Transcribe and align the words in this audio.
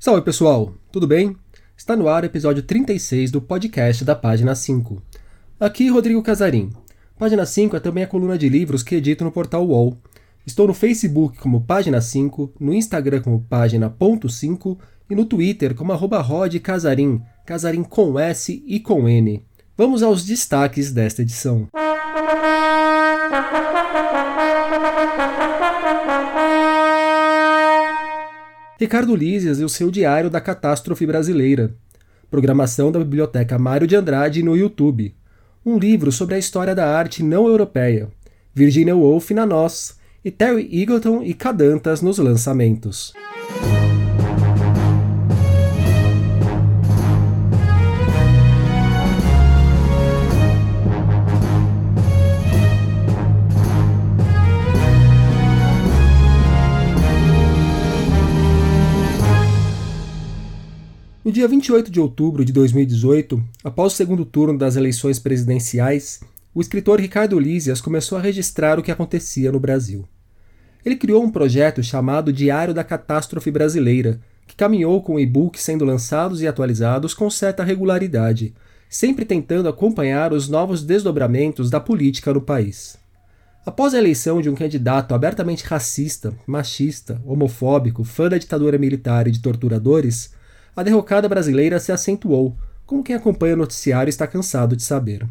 Salve 0.00 0.22
pessoal, 0.22 0.72
tudo 0.92 1.08
bem? 1.08 1.36
Está 1.76 1.96
no 1.96 2.08
ar 2.08 2.22
o 2.22 2.26
episódio 2.26 2.62
36 2.62 3.32
do 3.32 3.42
podcast 3.42 4.04
da 4.04 4.14
Página 4.14 4.54
5. 4.54 5.02
Aqui 5.58 5.88
Rodrigo 5.88 6.22
Casarim. 6.22 6.70
Página 7.18 7.44
5 7.44 7.76
é 7.76 7.80
também 7.80 8.04
a 8.04 8.06
coluna 8.06 8.38
de 8.38 8.48
livros 8.48 8.84
que 8.84 8.94
edito 8.94 9.24
no 9.24 9.32
portal 9.32 9.66
UOL. 9.66 9.98
Estou 10.46 10.68
no 10.68 10.72
Facebook 10.72 11.36
como 11.38 11.62
Página 11.62 12.00
5, 12.00 12.54
no 12.60 12.72
Instagram 12.72 13.22
como 13.22 13.44
Página.5 13.50 14.78
e 15.10 15.16
no 15.16 15.24
Twitter 15.24 15.74
como 15.74 15.92
arroba 15.92 16.20
Rod 16.20 16.54
Casarim, 16.60 17.20
Casarim 17.44 17.82
com 17.82 18.16
S 18.20 18.62
e 18.64 18.78
com 18.78 19.08
N. 19.08 19.44
Vamos 19.76 20.04
aos 20.04 20.24
destaques 20.24 20.92
desta 20.92 21.22
edição. 21.22 21.66
Ricardo 28.78 29.16
Lízias 29.16 29.58
e 29.58 29.64
o 29.64 29.68
seu 29.68 29.90
Diário 29.90 30.30
da 30.30 30.40
Catástrofe 30.40 31.04
Brasileira. 31.04 31.74
Programação 32.30 32.92
da 32.92 33.00
Biblioteca 33.00 33.58
Mário 33.58 33.88
de 33.88 33.96
Andrade 33.96 34.40
no 34.40 34.56
YouTube. 34.56 35.16
Um 35.66 35.76
livro 35.76 36.12
sobre 36.12 36.36
a 36.36 36.38
história 36.38 36.76
da 36.76 36.86
arte 36.86 37.20
não 37.20 37.48
europeia. 37.48 38.08
Virginia 38.54 38.94
Woolf 38.94 39.32
na 39.32 39.44
Nós 39.44 39.96
e 40.24 40.30
Terry 40.30 40.68
Eagleton 40.72 41.24
e 41.24 41.34
Cadantas 41.34 42.00
nos 42.02 42.18
lançamentos. 42.18 43.12
No 61.28 61.34
dia 61.34 61.46
28 61.46 61.90
de 61.90 62.00
outubro 62.00 62.42
de 62.42 62.54
2018, 62.54 63.44
após 63.62 63.92
o 63.92 63.96
segundo 63.96 64.24
turno 64.24 64.56
das 64.56 64.76
eleições 64.76 65.18
presidenciais, 65.18 66.20
o 66.54 66.60
escritor 66.62 66.98
Ricardo 66.98 67.38
Lízias 67.38 67.82
começou 67.82 68.16
a 68.16 68.20
registrar 68.22 68.78
o 68.78 68.82
que 68.82 68.90
acontecia 68.90 69.52
no 69.52 69.60
Brasil. 69.60 70.08
Ele 70.82 70.96
criou 70.96 71.22
um 71.22 71.30
projeto 71.30 71.82
chamado 71.82 72.32
Diário 72.32 72.72
da 72.72 72.82
Catástrofe 72.82 73.50
Brasileira, 73.50 74.18
que 74.46 74.56
caminhou 74.56 75.02
com 75.02 75.20
e-books 75.20 75.60
sendo 75.60 75.84
lançados 75.84 76.40
e 76.40 76.48
atualizados 76.48 77.12
com 77.12 77.28
certa 77.28 77.62
regularidade, 77.62 78.54
sempre 78.88 79.26
tentando 79.26 79.68
acompanhar 79.68 80.32
os 80.32 80.48
novos 80.48 80.82
desdobramentos 80.82 81.68
da 81.68 81.78
política 81.78 82.32
no 82.32 82.40
país. 82.40 82.96
Após 83.66 83.92
a 83.92 83.98
eleição 83.98 84.40
de 84.40 84.48
um 84.48 84.54
candidato 84.54 85.14
abertamente 85.14 85.62
racista, 85.66 86.32
machista, 86.46 87.20
homofóbico, 87.26 88.02
fã 88.02 88.30
da 88.30 88.38
ditadura 88.38 88.78
militar 88.78 89.28
e 89.28 89.30
de 89.30 89.42
torturadores, 89.42 90.37
a 90.78 90.82
derrocada 90.84 91.28
brasileira 91.28 91.80
se 91.80 91.90
acentuou, 91.90 92.54
como 92.86 93.02
quem 93.02 93.16
acompanha 93.16 93.54
o 93.54 93.58
noticiário 93.58 94.08
está 94.08 94.26
cansado 94.26 94.76
de 94.76 94.82
saber. 94.84 95.26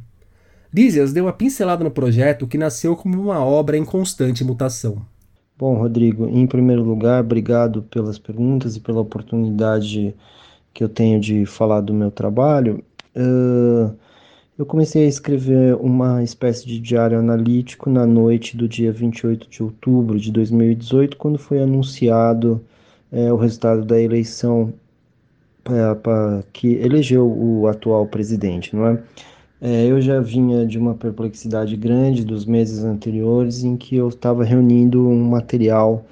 Lízias 0.74 1.14
deu 1.14 1.24
uma 1.24 1.32
pincelada 1.32 1.84
no 1.84 1.90
projeto 1.90 2.46
que 2.46 2.58
nasceu 2.58 2.98
como 2.98 3.22
uma 3.22 3.40
obra 3.40 3.78
em 3.78 3.86
constante 3.86 4.44
mutação. 4.44 5.02
Bom, 5.58 5.76
Rodrigo, 5.76 6.28
em 6.28 6.46
primeiro 6.46 6.84
lugar, 6.84 7.24
obrigado 7.24 7.82
pelas 7.84 8.20
perguntas 8.20 8.76
e 8.76 8.82
pela 8.82 9.00
oportunidade 9.00 10.14
que 10.74 10.84
eu 10.84 10.90
tenho 10.90 11.20
de 11.20 11.46
falar 11.46 11.80
do 11.80 11.94
meu 11.94 12.12
trabalho. 12.12 12.84
Uh, 13.16 13.96
eu 14.60 14.66
comecei 14.66 15.06
a 15.06 15.08
escrever 15.08 15.76
uma 15.76 16.22
espécie 16.22 16.68
de 16.68 16.78
diário 16.78 17.18
analítico 17.18 17.90
na 17.90 18.06
noite 18.06 18.58
do 18.58 18.68
dia 18.68 18.92
28 18.92 19.50
de 19.50 19.64
outubro 19.64 20.20
de 20.20 20.30
2018, 20.30 21.16
quando 21.16 21.40
foi 21.40 21.62
anunciado 21.62 22.62
é, 23.12 23.32
o 23.32 23.38
resultado 23.38 23.86
da 23.86 24.00
eleição 24.00 24.74
que 26.54 26.76
elegeu 26.76 27.28
o 27.28 27.68
atual 27.68 28.08
presidente, 28.08 28.76
não 28.76 28.88
é? 28.88 29.04
é? 29.62 29.86
Eu 29.86 30.02
já 30.02 30.20
vinha 30.20 30.66
de 30.66 30.78
uma 30.78 30.94
perplexidade 30.94 31.76
grande 31.76 32.26
dos 32.26 32.46
meses 32.46 32.84
anteriores 32.84 33.64
em 33.64 33.76
que 33.76 33.96
eu 33.96 34.10
estava 34.10 34.44
reunindo 34.44 35.08
um 35.08 35.24
material 35.24 36.06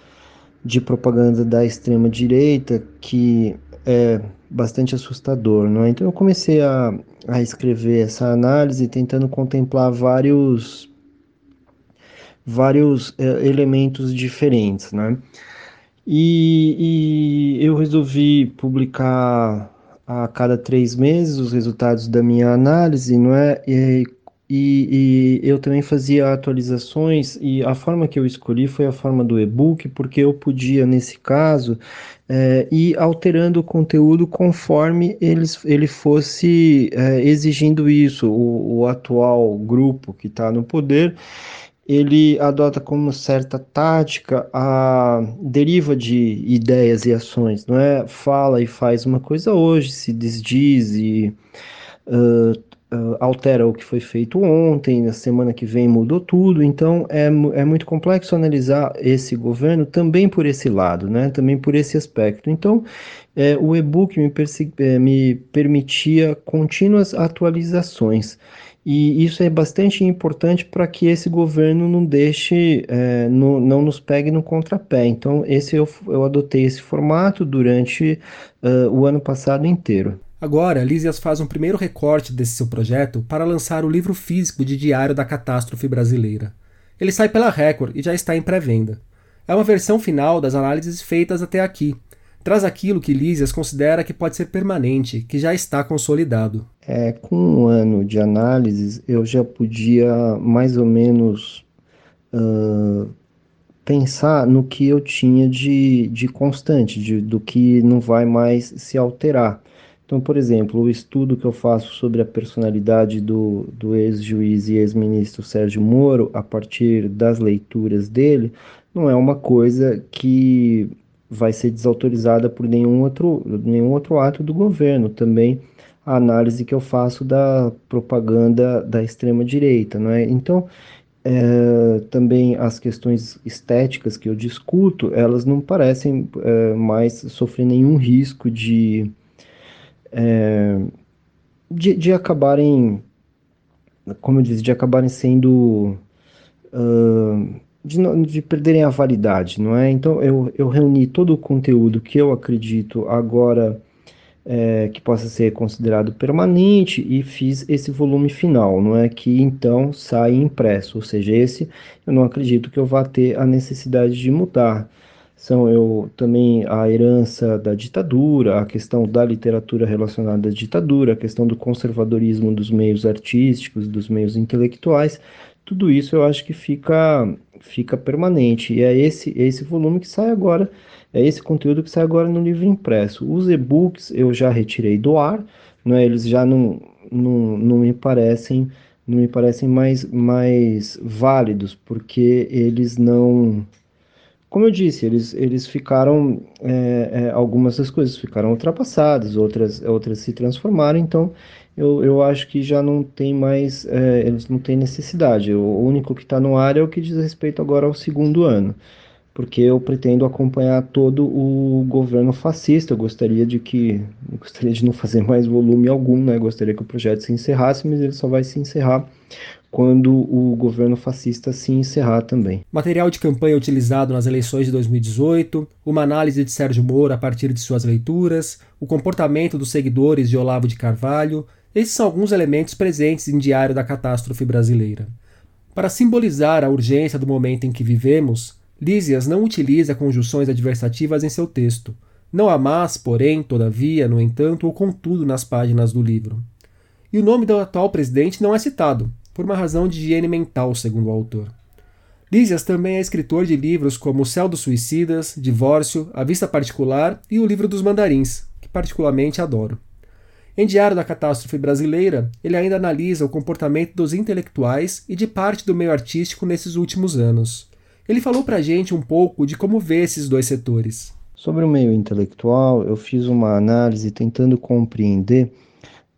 de 0.63 0.81
propaganda 0.81 1.46
da 1.46 1.63
extrema 1.63 2.09
direita 2.09 2.81
que 3.00 3.56
é 3.85 4.19
bastante 4.50 4.96
assustador, 4.96 5.69
não 5.69 5.84
é? 5.84 5.90
Então 5.90 6.08
eu 6.08 6.12
comecei 6.12 6.62
a, 6.62 6.97
a 7.28 7.41
escrever 7.41 8.06
essa 8.06 8.28
análise 8.31 8.88
tentando 8.88 9.28
contemplar 9.28 9.91
vários 9.91 10.90
vários 12.46 13.13
é, 13.18 13.46
elementos 13.46 14.13
diferentes, 14.13 14.91
né? 14.91 15.18
E, 16.07 17.57
e 17.59 17.66
eu 17.66 17.75
resolvi 17.75 18.45
publicar 18.57 19.71
a 20.05 20.27
cada 20.27 20.57
três 20.57 20.95
meses 20.95 21.38
os 21.38 21.51
resultados 21.51 22.07
da 22.07 22.21
minha 22.21 22.51
análise, 22.51 23.17
não 23.17 23.33
é? 23.33 23.61
E, 23.67 24.03
e, 24.47 25.41
e, 25.43 25.49
eu 25.49 25.57
também 25.57 25.81
fazia 25.81 26.31
atualizações 26.31 27.38
e 27.41 27.63
a 27.63 27.73
forma 27.73 28.07
que 28.07 28.19
eu 28.19 28.25
escolhi 28.25 28.67
foi 28.67 28.85
a 28.85 28.91
forma 28.91 29.23
do 29.23 29.39
e-book, 29.39 29.89
porque 29.89 30.21
eu 30.21 30.31
podia, 30.35 30.85
nesse 30.85 31.17
caso, 31.17 31.79
é, 32.29 32.67
ir 32.72 32.95
alterando 32.99 33.59
o 33.59 33.63
conteúdo 33.63 34.27
conforme 34.27 35.17
eles, 35.19 35.63
ele 35.66 35.87
fosse 35.87 36.91
é, 36.93 37.22
exigindo 37.22 37.89
isso. 37.89 38.29
O, 38.29 38.81
o 38.81 38.87
atual 38.87 39.57
grupo 39.57 40.13
que 40.13 40.27
está 40.27 40.51
no 40.51 40.63
poder 40.63 41.16
ele 41.88 42.40
adota 42.40 42.79
como 42.79 43.13
certa 43.13 43.59
tática 43.59 44.50
a 44.53 45.22
deriva 45.41 45.96
de 45.96 46.44
ideias 46.47 47.06
e 47.06 47.13
ações, 47.13 47.66
não 47.68 47.79
é? 47.79 48.07
Fala 48.07 48.62
e 48.62 48.68
faz 48.68 49.06
uma 49.06 49.19
coisa 49.19 49.53
hoje, 49.53 49.91
se 49.91 50.12
desdiz 50.12 50.96
e 50.96 51.34
uh, 52.07 53.18
altera 53.19 53.68
o 53.68 53.73
que 53.73 53.84
foi 53.84 54.00
feito 54.00 54.41
ontem, 54.41 55.01
na 55.03 55.13
semana 55.13 55.53
que 55.53 55.66
vem 55.66 55.88
mudou 55.88 56.19
tudo, 56.19 56.63
então 56.63 57.06
é, 57.09 57.25
é 57.25 57.66
muito 57.66 57.85
complexo 57.85 58.35
analisar 58.35 58.94
esse 58.97 59.35
governo 59.35 59.85
também 59.85 60.29
por 60.29 60.46
esse 60.46 60.69
lado, 60.69 61.09
né? 61.09 61.29
Também 61.29 61.57
por 61.57 61.75
esse 61.75 61.97
aspecto. 61.97 62.50
Então, 62.50 62.84
é, 63.35 63.57
o 63.57 63.75
e-book 63.75 64.19
me, 64.19 64.31
é, 64.79 65.00
me 65.00 65.35
permitia 65.35 66.35
contínuas 66.46 67.13
atualizações. 67.13 68.38
E 68.85 69.25
isso 69.25 69.41
é 69.41 69.50
bastante 69.50 70.03
importante 70.03 70.63
para 70.63 70.85
que 70.85 71.07
esse 71.07 71.28
governo 71.28 71.90
não 71.90 72.06
deixe, 72.06 72.85
é, 72.88 73.28
no, 73.28 73.59
não 73.59 73.81
nos 73.81 74.00
pegue 74.00 74.29
no 74.29 74.44
contrapé. 74.44 75.07
Então, 75.07 75.44
esse 75.47 75.75
eu, 75.75 75.90
eu 76.07 76.23
adotei 76.23 76.63
esse 76.66 76.81
formato 76.81 77.44
durante 77.44 78.19
uh, 78.62 78.90
o 78.91 79.07
ano 79.07 79.19
passado 79.19 79.66
inteiro. 79.66 80.19
Agora, 80.40 80.84
Lísias 80.84 81.18
faz 81.18 81.40
um 81.40 81.47
primeiro 81.47 81.78
recorte 81.78 82.31
desse 82.31 82.57
seu 82.57 82.68
projeto 82.68 83.25
para 83.28 83.44
lançar 83.44 83.84
o 83.84 83.90
livro 83.90 84.13
físico 84.13 84.63
de 84.63 84.78
Diário 84.78 85.16
da 85.16 85.25
Catástrofe 85.25 85.88
Brasileira. 85.88 86.53
Ele 87.00 87.12
sai 87.12 87.28
pela 87.28 87.50
Record 87.50 87.96
e 87.96 88.03
já 88.03 88.13
está 88.13 88.35
em 88.35 88.41
pré-venda. 88.41 89.02
É 89.47 89.56
uma 89.56 89.63
versão 89.63 90.00
final 90.00 90.40
das 90.40 90.53
análises 90.53 91.02
feitas 91.02 91.41
até 91.41 91.59
aqui, 91.59 91.96
traz 92.45 92.63
aquilo 92.63 93.01
que 93.01 93.11
Lísias 93.11 93.51
considera 93.51 94.03
que 94.03 94.13
pode 94.13 94.35
ser 94.35 94.45
permanente, 94.45 95.25
que 95.28 95.39
já 95.39 95.51
está 95.51 95.83
consolidado. 95.83 96.63
É, 96.88 97.11
com 97.11 97.35
um 97.35 97.67
ano 97.67 98.06
de 98.06 98.19
análises, 98.19 99.01
eu 99.07 99.25
já 99.25 99.44
podia 99.44 100.38
mais 100.39 100.78
ou 100.78 100.85
menos 100.85 101.66
uh, 102.31 103.09
pensar 103.84 104.45
no 104.45 104.63
que 104.63 104.88
eu 104.88 105.01
tinha 105.01 105.50
de, 105.50 106.07
de 106.09 106.28
constante, 106.28 107.01
de, 107.01 107.19
do 107.19 107.39
que 107.39 107.81
não 107.81 108.00
vai 108.00 108.25
mais 108.25 108.75
se 108.78 108.95
alterar. 108.95 109.59
Então, 110.05 110.22
por 110.22 110.38
exemplo, 110.38 110.81
o 110.81 110.88
estudo 110.88 111.35
que 111.35 111.45
eu 111.45 111.51
faço 111.51 111.95
sobre 111.95 112.22
a 112.22 112.25
personalidade 112.25 113.19
do, 113.19 113.67
do 113.73 113.95
ex-juiz 113.95 114.69
e 114.69 114.75
ex-ministro 114.75 115.41
Sérgio 115.41 115.81
Moro, 115.81 116.29
a 116.31 116.44
partir 116.44 117.09
das 117.09 117.39
leituras 117.39 118.07
dele, 118.07 118.53
não 118.94 119.09
é 119.09 119.16
uma 119.16 119.34
coisa 119.34 120.05
que 120.11 120.91
vai 121.29 121.51
ser 121.53 121.72
desautorizada 121.72 122.49
por 122.49 122.67
nenhum 122.67 123.01
outro, 123.01 123.41
nenhum 123.45 123.91
outro 123.91 124.19
ato 124.19 124.43
do 124.43 124.53
governo. 124.53 125.09
Também 125.09 125.59
a 126.05 126.16
análise 126.17 126.63
que 126.63 126.73
eu 126.73 126.79
faço 126.79 127.25
da 127.25 127.72
propaganda 127.89 128.81
da 128.83 129.03
extrema-direita. 129.03 129.99
Não 129.99 130.11
é? 130.11 130.23
Então, 130.23 130.67
é, 131.23 132.01
também 132.11 132.55
as 132.55 132.77
questões 132.77 133.39
estéticas 133.43 134.16
que 134.16 134.29
eu 134.29 134.35
discuto, 134.35 135.11
elas 135.16 135.43
não 135.43 135.59
parecem 135.59 136.29
é, 136.43 136.73
mais 136.75 137.13
sofrer 137.13 137.66
nenhum 137.66 137.97
risco 137.97 138.51
de, 138.51 139.11
é, 140.11 140.79
de, 141.72 141.95
de, 141.95 142.13
acabarem, 142.13 143.01
como 144.22 144.37
eu 144.37 144.43
disse, 144.43 144.61
de 144.61 144.72
acabarem 144.72 145.09
sendo 145.09 145.97
uh, 146.72 147.59
de, 147.85 148.26
de 148.26 148.41
perderem 148.41 148.84
a 148.84 148.90
validade, 148.90 149.61
não 149.61 149.76
é? 149.76 149.90
Então 149.90 150.22
eu, 150.22 150.52
eu 150.58 150.67
reuni 150.67 151.08
todo 151.08 151.34
o 151.34 151.37
conteúdo 151.37 152.02
que 152.02 152.17
eu 152.17 152.32
acredito 152.32 153.08
agora 153.08 153.79
é, 154.46 154.90
que 154.90 155.02
possa 155.02 155.28
ser 155.28 155.52
considerado 155.53 156.14
permanente 156.14 157.05
e 157.08 157.23
fiz 157.23 157.67
esse 157.67 157.90
volume 157.91 158.29
final, 158.29 158.82
não 158.82 158.96
é? 158.96 159.09
Que 159.09 159.41
então 159.41 159.91
sai 159.91 160.34
impresso, 160.35 160.97
ou 160.99 161.02
seja, 161.03 161.34
esse 161.34 161.67
eu 162.05 162.14
não 162.14 162.23
acredito 162.23 162.70
que 162.70 162.78
eu 162.78 162.85
vá 162.85 163.03
ter 163.03 163.37
a 163.40 163.46
necessidade 163.46 164.16
de 164.16 164.29
mudar. 164.32 164.90
são 165.35 165.70
eu 165.70 166.09
também 166.17 166.66
a 166.67 166.90
herança 166.90 167.58
da 167.59 167.76
ditadura, 167.76 168.59
a 168.61 168.66
questão 168.66 169.08
da 169.08 169.26
literatura 169.26 169.85
relacionada 169.85 170.49
à 170.49 170.52
ditadura, 170.52 171.14
a 171.14 171.16
questão 171.16 171.46
do 171.47 171.55
conservadorismo 171.55 172.53
dos 172.53 172.72
meios 172.72 173.05
artísticos, 173.05 173.87
dos 173.87 174.09
meios 174.09 174.35
intelectuais. 174.37 175.20
Tudo 175.66 175.91
isso 175.91 176.16
eu 176.16 176.23
acho 176.23 176.46
que 176.46 176.53
fica 176.53 177.28
fica 177.66 177.97
permanente 177.97 178.73
e 178.73 178.82
é 178.84 178.96
esse 178.97 179.34
esse 179.38 179.64
volume 179.64 180.00
que 180.00 180.08
sai 180.08 180.29
agora, 180.32 180.72
é 181.14 181.26
esse 181.26 181.41
conteúdo 181.41 181.84
que 181.84 181.90
sai 181.90 182.03
agora 182.03 182.28
no 182.28 182.41
livro 182.41 182.66
impresso. 182.66 183.32
Os 183.32 183.50
e-books 183.50 184.12
eu 184.12 184.34
já 184.34 184.50
retirei 184.50 184.97
do 184.97 185.17
ar, 185.17 185.44
não 185.84 185.96
é? 185.96 186.06
Eles 186.06 186.28
já 186.28 186.46
não, 186.46 186.82
não, 187.12 187.58
não 187.58 187.78
me 187.79 187.94
parecem 187.94 188.70
não 189.08 189.20
me 189.20 189.28
parecem 189.28 189.70
mais, 189.70 190.03
mais 190.06 190.97
válidos, 191.02 191.76
porque 191.76 192.47
eles 192.50 192.97
não 192.97 193.66
como 194.50 194.66
eu 194.66 194.72
disse, 194.72 195.06
eles, 195.06 195.34
eles 195.34 195.68
ficaram, 195.68 196.41
é, 196.61 197.26
é, 197.28 197.32
algumas 197.32 197.76
das 197.76 197.90
coisas 197.90 198.16
ficaram 198.18 198.52
ultrapassadas, 198.52 199.35
outras, 199.35 199.82
outras 199.82 200.20
se 200.20 200.32
transformaram, 200.32 200.97
então 200.97 201.34
eu, 201.77 202.03
eu 202.03 202.23
acho 202.23 202.47
que 202.47 202.63
já 202.63 202.81
não 202.81 203.03
tem 203.03 203.33
mais, 203.33 203.85
é, 203.85 204.22
eles 204.25 204.47
não 204.47 204.57
têm 204.57 204.77
necessidade. 204.77 205.53
O 205.53 205.79
único 205.79 206.16
que 206.16 206.23
está 206.23 206.39
no 206.39 206.57
ar 206.57 206.77
é 206.77 206.81
o 206.81 206.87
que 206.87 207.01
diz 207.01 207.17
respeito 207.17 207.61
agora 207.61 207.85
ao 207.85 207.93
segundo 207.93 208.43
ano, 208.43 208.73
porque 209.33 209.61
eu 209.61 209.79
pretendo 209.79 210.23
acompanhar 210.23 210.81
todo 210.83 211.25
o 211.25 211.85
governo 211.87 212.31
fascista. 212.31 212.93
Eu 212.93 212.97
gostaria 212.97 213.45
de 213.45 213.59
que, 213.59 214.01
gostaria 214.39 214.72
de 214.72 214.85
não 214.85 214.93
fazer 214.93 215.22
mais 215.22 215.45
volume 215.45 215.89
algum, 215.89 216.17
né? 216.17 216.37
gostaria 216.37 216.73
que 216.73 216.81
o 216.81 216.85
projeto 216.85 217.22
se 217.22 217.33
encerrasse, 217.33 217.85
mas 217.87 217.99
ele 217.99 218.13
só 218.13 218.27
vai 218.27 218.43
se 218.43 218.57
encerrar 218.57 219.05
quando 219.69 220.13
o 220.13 220.55
governo 220.55 220.95
fascista 220.95 221.51
se 221.51 221.73
encerrar 221.73 222.22
também. 222.22 222.63
Material 222.72 223.09
de 223.09 223.19
campanha 223.19 223.57
utilizado 223.57 224.13
nas 224.13 224.25
eleições 224.25 224.67
de 224.67 224.72
2018, 224.72 225.67
uma 225.85 226.03
análise 226.03 226.45
de 226.45 226.51
Sérgio 226.51 226.81
Moro 226.81 227.13
a 227.13 227.17
partir 227.17 227.51
de 227.51 227.59
suas 227.59 227.83
leituras, 227.83 228.59
o 228.79 228.85
comportamento 228.85 229.57
dos 229.57 229.72
seguidores 229.72 230.29
de 230.29 230.37
Olavo 230.37 230.66
de 230.66 230.77
Carvalho, 230.77 231.45
esses 231.75 231.93
são 231.93 232.05
alguns 232.05 232.31
elementos 232.31 232.73
presentes 232.73 233.27
em 233.27 233.37
Diário 233.37 233.75
da 233.75 233.83
Catástrofe 233.83 234.45
Brasileira. 234.45 235.09
Para 235.73 235.89
simbolizar 235.89 236.63
a 236.63 236.69
urgência 236.69 237.19
do 237.19 237.27
momento 237.27 237.66
em 237.66 237.72
que 237.73 237.83
vivemos, 237.83 238.57
Lísias 238.81 239.27
não 239.27 239.43
utiliza 239.43 239.93
conjunções 239.93 240.47
adversativas 240.47 241.22
em 241.22 241.29
seu 241.29 241.45
texto. 241.45 241.93
Não 242.31 242.49
há 242.49 242.57
mas, 242.57 242.95
porém, 242.95 243.43
todavia, 243.43 244.07
no 244.07 244.22
entanto 244.22 244.66
ou 244.66 244.73
contudo 244.73 245.25
nas 245.25 245.43
páginas 245.43 245.91
do 245.91 246.01
livro. 246.01 246.41
E 247.11 247.19
o 247.19 247.23
nome 247.23 247.45
do 247.45 247.57
atual 247.57 247.89
presidente 247.89 248.41
não 248.41 248.55
é 248.55 248.59
citado, 248.59 249.11
por 249.33 249.43
uma 249.43 249.55
razão 249.55 249.85
de 249.85 249.99
higiene 249.99 250.29
mental, 250.29 250.73
segundo 250.75 251.07
o 251.07 251.11
autor. 251.11 251.51
Lísias 252.31 252.63
também 252.63 252.97
é 252.97 253.01
escritor 253.01 253.45
de 253.45 253.55
livros 253.55 253.97
como 253.97 254.23
O 254.23 254.25
Céu 254.25 254.47
dos 254.47 254.61
Suicidas, 254.61 255.35
Divórcio, 255.37 256.10
A 256.13 256.24
Vista 256.24 256.48
Particular 256.48 257.22
e 257.29 257.38
O 257.38 257.45
Livro 257.45 257.67
dos 257.67 257.81
Mandarins, 257.81 258.45
que 258.62 258.67
particularmente 258.69 259.41
adoro. 259.41 259.77
Em 260.57 260.65
Diário 260.65 260.96
da 260.96 261.03
Catástrofe 261.03 261.57
Brasileira, 261.57 262.31
ele 262.41 262.55
ainda 262.55 262.77
analisa 262.77 263.25
o 263.25 263.29
comportamento 263.29 263.93
dos 263.93 264.13
intelectuais 264.13 265.03
e 265.10 265.13
de 265.13 265.27
parte 265.27 265.65
do 265.65 265.75
meio 265.75 265.91
artístico 265.91 266.46
nesses 266.46 266.77
últimos 266.77 267.17
anos. 267.17 267.69
Ele 268.07 268.22
falou 268.22 268.41
pra 268.41 268.62
gente 268.62 268.96
um 268.96 269.01
pouco 269.01 269.46
de 269.46 269.57
como 269.57 269.81
vê 269.81 270.03
esses 270.03 270.29
dois 270.29 270.46
setores. 270.46 271.13
Sobre 271.36 271.65
o 271.65 271.67
meio 271.67 271.91
intelectual, 271.91 272.84
eu 272.84 272.96
fiz 272.96 273.25
uma 273.25 273.57
análise 273.57 274.10
tentando 274.12 274.57
compreender 274.57 275.51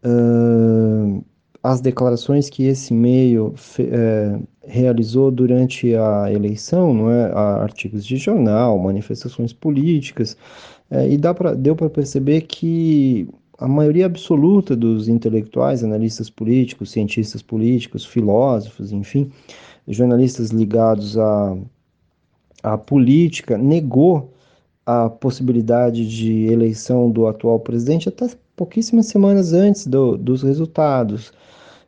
uh, 0.06 1.25
as 1.63 1.81
declarações 1.81 2.48
que 2.48 2.66
esse 2.66 2.94
meio 2.94 3.56
é, 3.80 4.40
realizou 4.68 5.31
durante 5.31 5.95
a 5.95 6.31
eleição, 6.31 6.94
não 6.94 7.10
é? 7.10 7.31
artigos 7.33 8.06
de 8.06 8.18
jornal, 8.18 8.78
manifestações 8.78 9.51
políticas, 9.51 10.38
é, 10.92 11.10
e 11.10 11.18
dá 11.18 11.33
pra, 11.33 11.56
deu 11.56 11.75
para 11.75 11.90
perceber 11.90 12.42
que 12.42 13.28
a 13.57 13.68
maioria 13.68 14.06
absoluta 14.06 14.75
dos 14.75 15.07
intelectuais, 15.07 15.83
analistas 15.83 16.30
políticos, 16.30 16.92
cientistas 16.92 17.42
políticos, 17.42 18.06
filósofos, 18.06 18.92
enfim, 18.92 19.31
jornalistas 19.88 20.50
ligados 20.50 21.18
à, 21.18 21.57
à 22.63 22.77
política, 22.77 23.57
negou 23.57 24.33
a 24.86 25.09
possibilidade 25.09 26.07
de 26.07 26.45
eleição 26.45 27.09
do 27.09 27.27
atual 27.27 27.59
presidente 27.59 28.07
até 28.07 28.30
pouquíssimas 28.56 29.07
semanas 29.07 29.54
antes 29.54 29.88
do, 29.88 30.18
dos 30.18 30.44
resultados 30.44 31.31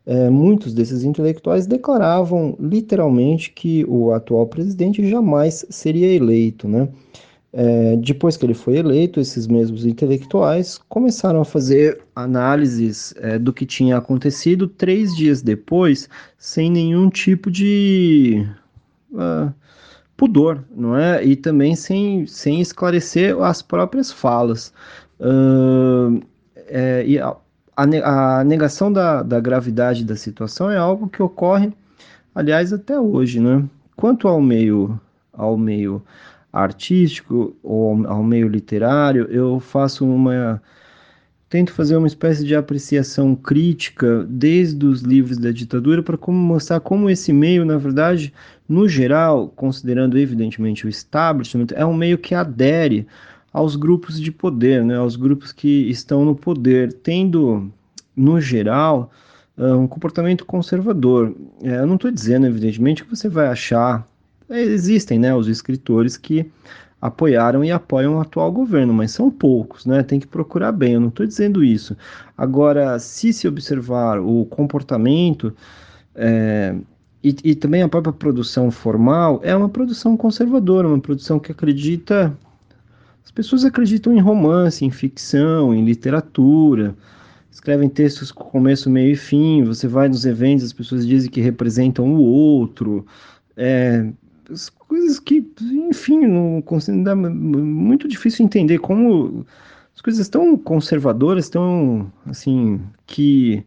é, 0.09 0.27
muitos 0.27 0.73
desses 0.73 1.03
intelectuais 1.03 1.67
declaravam 1.67 2.55
literalmente 2.59 3.51
que 3.51 3.85
o 3.87 4.11
atual 4.11 4.47
presidente 4.47 5.07
jamais 5.07 5.63
seria 5.69 6.11
eleito, 6.11 6.67
né? 6.67 6.89
É, 7.51 7.95
depois 7.95 8.37
que 8.37 8.45
ele 8.45 8.53
foi 8.53 8.77
eleito, 8.77 9.19
esses 9.19 9.47
mesmos 9.47 9.85
intelectuais 9.85 10.77
começaram 10.87 11.41
a 11.41 11.45
fazer 11.45 11.99
análises 12.15 13.13
é, 13.17 13.39
do 13.39 13.51
que 13.51 13.65
tinha 13.65 13.97
acontecido 13.97 14.67
três 14.67 15.15
dias 15.15 15.41
depois, 15.41 16.07
sem 16.37 16.69
nenhum 16.69 17.09
tipo 17.09 17.49
de 17.49 18.45
uh, 19.11 19.51
pudor, 20.15 20.63
não 20.75 20.95
é? 20.95 21.23
E 21.25 21.35
também 21.35 21.75
sem, 21.75 22.27
sem 22.27 22.61
esclarecer 22.61 23.35
as 23.41 23.63
próprias 23.63 24.11
falas. 24.11 24.71
Uh, 25.19 26.21
é, 26.67 27.03
e 27.07 27.17
a, 27.17 27.35
a 27.75 28.43
negação 28.43 28.93
da, 28.93 29.23
da 29.23 29.39
gravidade 29.39 30.03
da 30.05 30.15
situação 30.15 30.69
é 30.69 30.77
algo 30.77 31.09
que 31.09 31.23
ocorre, 31.23 31.73
aliás, 32.35 32.71
até 32.71 32.99
hoje, 32.99 33.39
né? 33.39 33.63
Quanto 33.95 34.27
ao 34.27 34.39
meio, 34.39 34.99
ao 35.33 35.57
meio 35.57 36.03
artístico 36.51 37.55
ou 37.63 38.05
ao 38.07 38.23
meio 38.23 38.47
literário, 38.47 39.25
eu 39.29 39.59
faço 39.59 40.05
uma 40.05 40.61
tento 41.49 41.73
fazer 41.73 41.97
uma 41.97 42.07
espécie 42.07 42.45
de 42.45 42.55
apreciação 42.55 43.35
crítica 43.35 44.23
desde 44.29 44.85
os 44.85 45.01
livros 45.01 45.39
da 45.39 45.51
ditadura 45.51 46.03
para 46.03 46.15
como 46.15 46.37
mostrar 46.37 46.79
como 46.79 47.09
esse 47.09 47.33
meio, 47.33 47.65
na 47.65 47.77
verdade, 47.77 48.31
no 48.67 48.87
geral, 48.87 49.49
considerando 49.55 50.17
evidentemente 50.17 50.85
o 50.85 50.89
establishment, 50.89 51.67
é 51.73 51.83
um 51.83 51.93
meio 51.93 52.19
que 52.19 52.35
adere 52.35 53.07
aos 53.51 53.75
grupos 53.75 54.21
de 54.21 54.31
poder, 54.31 54.85
né, 54.85 54.97
aos 54.97 55.15
grupos 55.15 55.51
que 55.51 55.89
estão 55.89 56.23
no 56.23 56.35
poder, 56.35 56.93
tendo, 56.93 57.71
no 58.15 58.39
geral, 58.39 59.11
ah, 59.57 59.75
um 59.75 59.87
comportamento 59.87 60.45
conservador. 60.45 61.35
É, 61.63 61.79
eu 61.79 61.87
não 61.87 61.95
estou 61.95 62.11
dizendo, 62.11 62.45
evidentemente, 62.45 63.03
que 63.03 63.09
você 63.09 63.27
vai 63.27 63.47
achar. 63.47 64.07
Existem 64.49 65.19
né, 65.19 65.33
os 65.35 65.47
escritores 65.47 66.17
que 66.17 66.51
apoiaram 67.01 67.63
e 67.63 67.71
apoiam 67.71 68.15
o 68.15 68.19
atual 68.19 68.51
governo, 68.51 68.93
mas 68.93 69.11
são 69.11 69.31
poucos, 69.31 69.85
né? 69.85 70.03
Tem 70.03 70.19
que 70.19 70.27
procurar 70.27 70.71
bem, 70.71 70.93
eu 70.93 70.99
não 70.99 71.07
estou 71.07 71.25
dizendo 71.25 71.63
isso. 71.63 71.95
Agora, 72.37 72.99
se 72.99 73.31
se 73.31 73.47
observar 73.47 74.19
o 74.19 74.45
comportamento 74.45 75.55
é, 76.13 76.75
e, 77.23 77.35
e, 77.43 77.55
também 77.55 77.81
a 77.81 77.87
própria 77.87 78.11
produção 78.11 78.69
formal, 78.69 79.39
é 79.43 79.55
uma 79.55 79.69
produção 79.69 80.17
conservadora, 80.17 80.87
uma 80.87 80.99
produção 80.99 81.39
que 81.39 81.51
acredita 81.51 82.37
as 83.29 83.31
pessoas 83.31 83.63
acreditam 83.63 84.11
em 84.11 84.19
romance, 84.19 84.83
em 84.83 84.89
ficção, 84.89 85.71
em 85.71 85.85
literatura, 85.85 86.95
escrevem 87.51 87.87
textos 87.87 88.31
com 88.31 88.43
começo, 88.45 88.89
meio 88.89 89.11
e 89.11 89.15
fim. 89.15 89.63
Você 89.65 89.87
vai 89.87 90.09
nos 90.09 90.25
eventos, 90.25 90.65
as 90.65 90.73
pessoas 90.73 91.05
dizem 91.05 91.29
que 91.29 91.39
representam 91.39 92.11
o 92.11 92.19
outro. 92.19 93.05
É, 93.55 94.09
coisas 94.87 95.19
que, 95.19 95.45
enfim, 95.61 96.25
não 96.25 96.61
consigo, 96.61 96.97
muito 97.15 98.07
difícil 98.07 98.45
entender 98.45 98.79
como 98.79 99.45
as 99.95 100.01
coisas 100.01 100.29
tão 100.29 100.57
conservadoras, 100.57 101.49
tão 101.49 102.11
assim, 102.25 102.79
que 103.05 103.65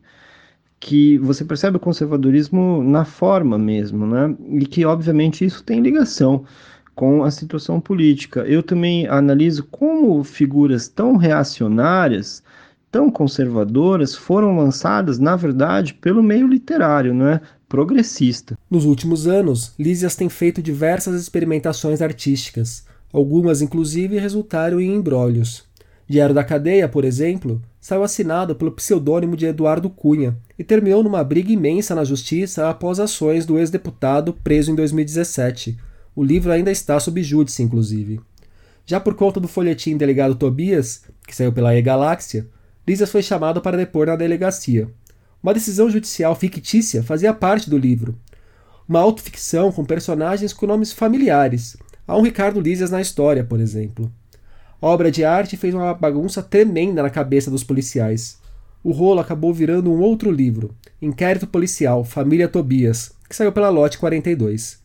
que 0.81 1.17
você 1.19 1.45
percebe 1.45 1.77
o 1.77 1.81
conservadorismo 1.81 2.83
na 2.83 3.05
forma 3.05 3.57
mesmo, 3.57 4.05
né? 4.05 4.35
E 4.51 4.67
que 4.67 4.85
obviamente 4.85 5.45
isso 5.45 5.63
tem 5.63 5.81
ligação 5.81 6.45
com 6.95 7.23
a 7.23 7.31
situação 7.31 7.81
política. 7.81 8.41
Eu 8.41 8.65
também 8.65 9.07
analiso 9.07 9.65
como 9.71 10.25
figuras 10.25 10.89
tão 10.89 11.17
reacionárias, 11.17 12.43
tão 12.91 13.11
conservadoras, 13.11 14.17
foram 14.17 14.57
lançadas, 14.57 15.19
na 15.21 15.37
verdade, 15.37 15.95
pelo 15.95 16.23
meio 16.23 16.49
literário, 16.49 17.15
não 17.15 17.29
é? 17.29 17.41
Progressista. 17.73 18.59
Nos 18.71 18.85
últimos 18.85 19.27
anos, 19.27 19.73
Lísias 19.79 20.15
tem 20.15 20.29
feito 20.29 20.63
diversas 20.63 21.19
experimentações 21.19 22.03
artísticas. 22.03 22.85
Algumas, 23.11 23.63
inclusive, 23.63 24.19
resultaram 24.19 24.79
em 24.79 24.95
embrólios. 24.95 25.65
Diário 26.07 26.35
da 26.35 26.45
Cadeia, 26.45 26.87
por 26.87 27.03
exemplo, 27.03 27.63
saiu 27.81 28.03
assinado 28.03 28.55
pelo 28.55 28.73
pseudônimo 28.73 29.35
de 29.35 29.47
Eduardo 29.47 29.89
Cunha 29.89 30.37
e 30.59 30.63
terminou 30.63 31.03
numa 31.03 31.25
briga 31.25 31.51
imensa 31.51 31.95
na 31.95 32.05
justiça 32.05 32.69
após 32.69 33.01
ações 33.01 33.47
do 33.47 33.59
ex-deputado 33.59 34.35
preso 34.45 34.71
em 34.71 34.75
2017 34.75 35.79
o 36.15 36.23
livro 36.23 36.53
ainda 36.53 36.71
está 36.71 37.01
sob 37.01 37.23
júdice, 37.23 37.63
inclusive. 37.63 38.21
Já 38.85 39.01
por 39.01 39.15
conta 39.15 39.41
do 39.41 39.49
folhetim 39.49 39.97
Delegado 39.97 40.35
Tobias, 40.35 41.05
que 41.27 41.35
saiu 41.35 41.51
pela 41.51 41.75
E-Galáxia, 41.75 42.47
Lisas 42.87 43.11
foi 43.11 43.23
chamado 43.23 43.63
para 43.63 43.79
depor 43.79 44.09
na 44.09 44.17
delegacia. 44.17 44.91
Uma 45.43 45.55
decisão 45.55 45.91
judicial 45.91 46.35
fictícia 46.35 47.03
fazia 47.03 47.35
parte 47.35 47.69
do 47.69 47.77
livro. 47.77 48.17
Uma 48.89 49.01
autoficção 49.01 49.73
com 49.73 49.85
personagens 49.85 50.53
com 50.53 50.67
nomes 50.67 50.93
familiares, 50.93 51.77
Há 52.07 52.17
um 52.17 52.23
Ricardo 52.23 52.61
Lízias 52.61 52.91
na 52.91 53.01
história, 53.01 53.45
por 53.45 53.61
exemplo. 53.61 54.13
A 54.81 54.87
obra 54.87 55.11
de 55.11 55.25
arte 55.25 55.57
fez 55.57 55.73
uma 55.73 55.95
bagunça 55.95 56.43
tremenda 56.43 57.01
na 57.01 57.11
cabeça 57.11 57.49
dos 57.49 57.63
policiais. 57.63 58.39
O 58.83 58.91
rolo 58.91 59.21
acabou 59.21 59.55
virando 59.55 59.93
um 59.93 60.01
outro 60.01 60.29
livro, 60.29 60.75
Inquérito 61.01 61.47
Policial, 61.47 62.05
Família 62.05 62.49
Tobias, 62.49 63.13
que 63.29 63.37
saiu 63.37 63.53
pela 63.53 63.69
Lote 63.69 63.99
42. 63.99 64.81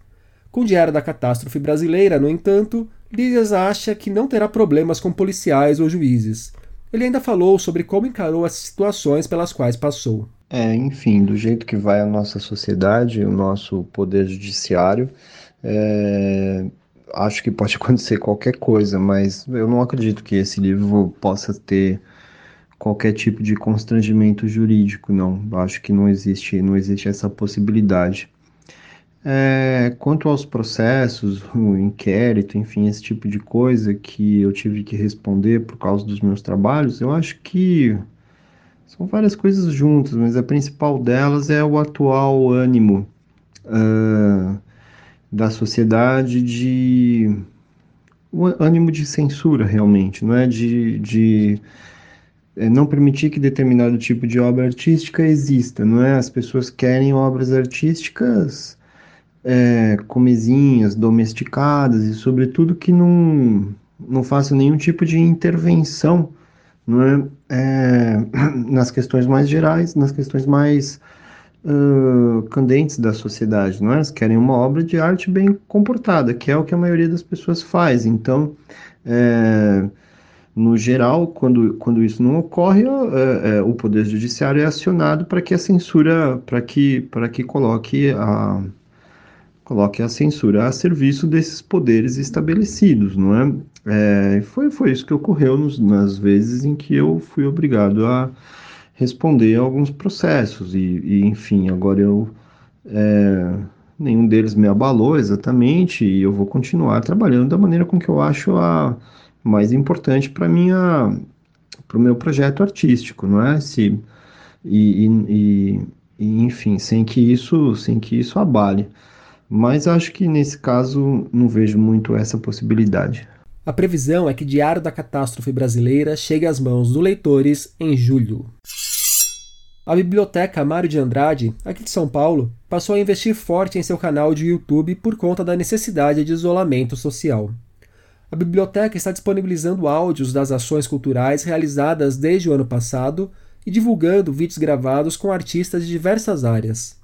Com 0.51 0.61
o 0.61 0.65
Diário 0.65 0.93
da 0.93 1.01
Catástrofe 1.01 1.57
Brasileira, 1.57 2.19
no 2.19 2.29
entanto, 2.29 2.87
Lízias 3.11 3.51
acha 3.51 3.95
que 3.95 4.11
não 4.11 4.27
terá 4.27 4.47
problemas 4.47 4.99
com 4.99 5.11
policiais 5.11 5.79
ou 5.79 5.89
juízes. 5.89 6.53
Ele 6.93 7.05
ainda 7.05 7.19
falou 7.19 7.57
sobre 7.57 7.83
como 7.83 8.05
encarou 8.05 8.45
as 8.45 8.53
situações 8.53 9.25
pelas 9.25 9.51
quais 9.51 9.75
passou. 9.75 10.29
É, 10.50 10.74
enfim, 10.75 11.25
do 11.25 11.36
jeito 11.36 11.66
que 11.66 11.75
vai 11.75 12.00
a 12.00 12.06
nossa 12.06 12.39
sociedade, 12.39 13.24
o 13.24 13.32
nosso 13.32 13.84
poder 13.92 14.27
judiciário, 14.27 15.10
é, 15.63 16.66
acho 17.13 17.44
que 17.44 17.51
pode 17.51 17.75
acontecer 17.77 18.18
qualquer 18.18 18.58
coisa, 18.58 18.98
mas 19.00 19.46
eu 19.48 19.68
não 19.68 19.82
acredito 19.82 20.24
que 20.24 20.36
esse 20.36 20.60
livro 20.62 21.13
possa 21.20 21.54
ter 21.54 22.01
qualquer 22.80 23.13
tipo 23.13 23.44
de 23.44 23.56
constrangimento 23.56 24.48
jurídico, 24.48 25.12
não. 25.13 25.42
Acho 25.54 25.82
que 25.82 25.92
não 25.92 26.08
existe, 26.08 26.62
não 26.62 26.77
existe 26.77 27.10
essa 27.10 27.30
possibilidade. 27.30 28.30
É, 29.25 29.96
quanto 30.00 30.30
aos 30.30 30.46
processos, 30.46 31.44
o 31.54 31.77
inquérito, 31.77 32.58
enfim, 32.58 32.88
esse 32.88 33.01
tipo 33.01 33.27
de 33.27 33.39
coisa 33.39 33.94
que 33.94 34.42
eu 34.42 34.54
tive 34.54 34.84
que 34.84 34.96
responder 34.96 35.66
por 35.66 35.77
causa 35.77 36.06
dos 36.06 36.22
meus 36.22 36.42
trabalhos, 36.42 37.01
eu 37.01 37.12
acho 37.12 37.39
que 37.42 37.98
são 38.88 39.06
várias 39.06 39.36
coisas 39.36 39.74
juntas, 39.74 40.13
mas 40.13 40.36
a 40.38 40.41
principal 40.41 40.98
delas 40.98 41.50
é 41.50 41.63
o 41.63 41.77
atual 41.77 42.51
ânimo 42.51 43.06
uh, 43.65 44.58
da 45.32 45.50
sociedade 45.50 46.41
de 46.41 47.38
o 48.32 48.46
ânimo 48.60 48.91
de 48.91 49.06
censura 49.06 49.65
realmente, 49.65 50.24
não 50.24 50.34
é 50.34 50.48
de, 50.48 51.00
de 51.00 51.62
é, 52.56 52.70
não 52.70 52.86
permitir 52.86 53.29
que 53.29 53.39
determinado 53.39 53.98
tipo 53.98 54.25
de 54.27 54.39
obra 54.39 54.65
artística 54.65 55.24
exista, 55.24 55.86
não 55.86 56.03
é? 56.03 56.15
As 56.15 56.29
pessoas 56.29 56.70
querem 56.70 57.13
obras 57.13 57.51
artísticas 57.51 58.77
é, 59.44 59.98
comezinhas, 60.08 60.96
domesticadas 60.96 62.03
e 62.03 62.13
sobretudo 62.13 62.75
que 62.75 62.91
não 62.91 63.70
não 64.00 64.24
façam 64.24 64.58
nenhum 64.58 64.77
tipo 64.77 65.06
de 65.06 65.17
intervenção 65.17 66.29
é, 67.50 67.56
é 67.56 68.17
nas 68.70 68.91
questões 68.91 69.25
mais 69.25 69.50
gerais, 69.50 69.96
nas 69.96 70.12
questões 70.12 70.46
mais 70.46 71.00
uh, 71.65 72.44
candentes 72.50 72.98
da 72.98 73.13
sociedade, 73.13 73.84
não 73.84 73.91
é? 73.91 73.96
Elas 73.96 74.12
querem 74.12 74.38
uma 74.38 74.53
obra 74.53 74.84
de 74.84 75.00
arte 75.00 75.29
bem 75.29 75.58
comportada, 75.67 76.34
que 76.34 76.50
é 76.50 76.58
o 76.58 76.63
que 76.63 76.74
a 76.74 76.77
maioria 76.77 77.10
das 77.10 77.22
pessoas 77.22 77.62
faz. 77.62 78.06
Então, 78.06 78.56
é, 79.06 79.88
no 80.56 80.75
geral, 80.77 81.27
quando, 81.27 81.75
quando 81.75 82.03
isso 82.03 82.24
não 82.24 82.39
ocorre, 82.39 82.84
é, 82.84 83.58
é, 83.58 83.62
o 83.62 83.74
Poder 83.74 84.06
Judiciário 84.06 84.62
é 84.62 84.65
acionado 84.65 85.25
para 85.25 85.41
que 85.41 85.53
a 85.53 85.58
censura, 85.58 86.41
para 86.46 86.62
que, 86.62 87.08
que 87.32 87.44
coloque 87.44 88.12
a, 88.12 88.62
coloque 89.67 90.01
a 90.01 90.07
censura 90.07 90.65
a 90.65 90.71
serviço 90.71 91.27
desses 91.27 91.62
poderes 91.62 92.15
estabelecidos, 92.15 93.17
não 93.17 93.36
é? 93.36 94.38
é 94.38 94.41
foi, 94.41 94.71
foi 94.71 94.91
isso 94.91 95.05
que 95.05 95.13
ocorreu 95.13 95.57
nos, 95.57 95.77
nas 95.77 96.17
vezes 96.17 96.63
em 96.63 96.74
que 96.74 96.95
eu 96.95 97.19
fui 97.19 97.45
obrigado 97.45 98.05
a 98.05 98.31
responder 98.93 99.57
a 99.57 99.59
alguns 99.59 99.91
processos 99.91 100.74
e, 100.74 101.01
e 101.03 101.25
enfim, 101.25 101.69
agora 101.69 102.00
eu 102.00 102.29
é, 102.86 103.55
nenhum 104.00 104.25
deles 104.25 104.55
me 104.55 104.69
abalou 104.69 105.17
exatamente 105.17 106.05
e 106.05 106.21
eu 106.21 106.31
vou 106.31 106.45
continuar 106.45 107.01
trabalhando 107.01 107.50
da 107.50 107.57
maneira 107.57 107.83
com 107.83 108.00
que 108.00 108.07
eu 108.07 108.21
acho 108.21 108.55
a 108.55 108.95
mais 109.43 109.74
importante 109.74 110.29
para 110.29 110.47
minha 110.47 111.19
para 111.89 111.97
o 111.97 112.01
meu 112.01 112.15
projeto 112.15 112.63
artístico, 112.63 113.27
não 113.27 113.41
é? 113.45 113.59
Se 113.59 114.00
e, 114.63 115.07
e, 115.07 115.81
e, 116.17 116.43
enfim, 116.45 116.79
sem 116.79 117.03
que 117.03 117.19
isso 117.19 117.75
sem 117.75 118.00
que 118.00 118.17
isso 118.17 118.39
abale. 118.39 118.88
Mas 119.50 119.88
acho 119.88 120.12
que 120.12 120.27
nesse 120.27 120.58
caso 120.58 121.27
não 121.32 121.48
vejo 121.48 121.77
muito 121.77 122.16
essa 122.16 122.38
possibilidade. 122.38 123.27
A 123.66 123.74
previsão 123.74 124.30
é 124.30 124.34
que 124.34 124.46
Diário 124.46 124.82
da 124.82 124.92
Catástrofe 124.92 125.51
Brasileira 125.51 126.16
chegue 126.16 126.46
às 126.46 126.60
mãos 126.60 126.94
dos 126.94 127.01
leitores 127.01 127.74
em 127.80 127.96
julho. 127.96 128.46
A 129.86 129.96
Biblioteca 129.96 130.66
Mário 130.66 130.89
de 130.89 131.00
Andrade, 131.00 131.56
aqui 131.63 131.82
de 131.82 131.89
São 131.89 132.10
Paulo, 132.10 132.51
passou 132.68 132.96
a 132.96 133.00
investir 133.00 133.34
forte 133.34 133.80
em 133.80 133.84
seu 133.84 133.98
canal 133.98 134.34
de 134.34 134.48
YouTube 134.48 134.96
por 134.96 135.16
conta 135.16 135.46
da 135.46 135.56
necessidade 135.56 136.25
de 136.25 136.34
isolamento 136.34 136.98
social. 136.98 137.50
A 138.30 138.36
biblioteca 138.36 138.98
está 138.98 139.13
disponibilizando 139.13 139.88
áudios 139.88 140.34
das 140.34 140.51
ações 140.51 140.86
culturais 140.86 141.44
realizadas 141.44 142.18
desde 142.18 142.50
o 142.50 142.54
ano 142.54 142.66
passado 142.66 143.32
e 143.66 143.72
divulgando 143.72 144.34
vídeos 144.34 144.58
gravados 144.58 145.16
com 145.16 145.32
artistas 145.32 145.86
de 145.86 145.89
diversas 145.89 146.44
áreas. 146.44 146.97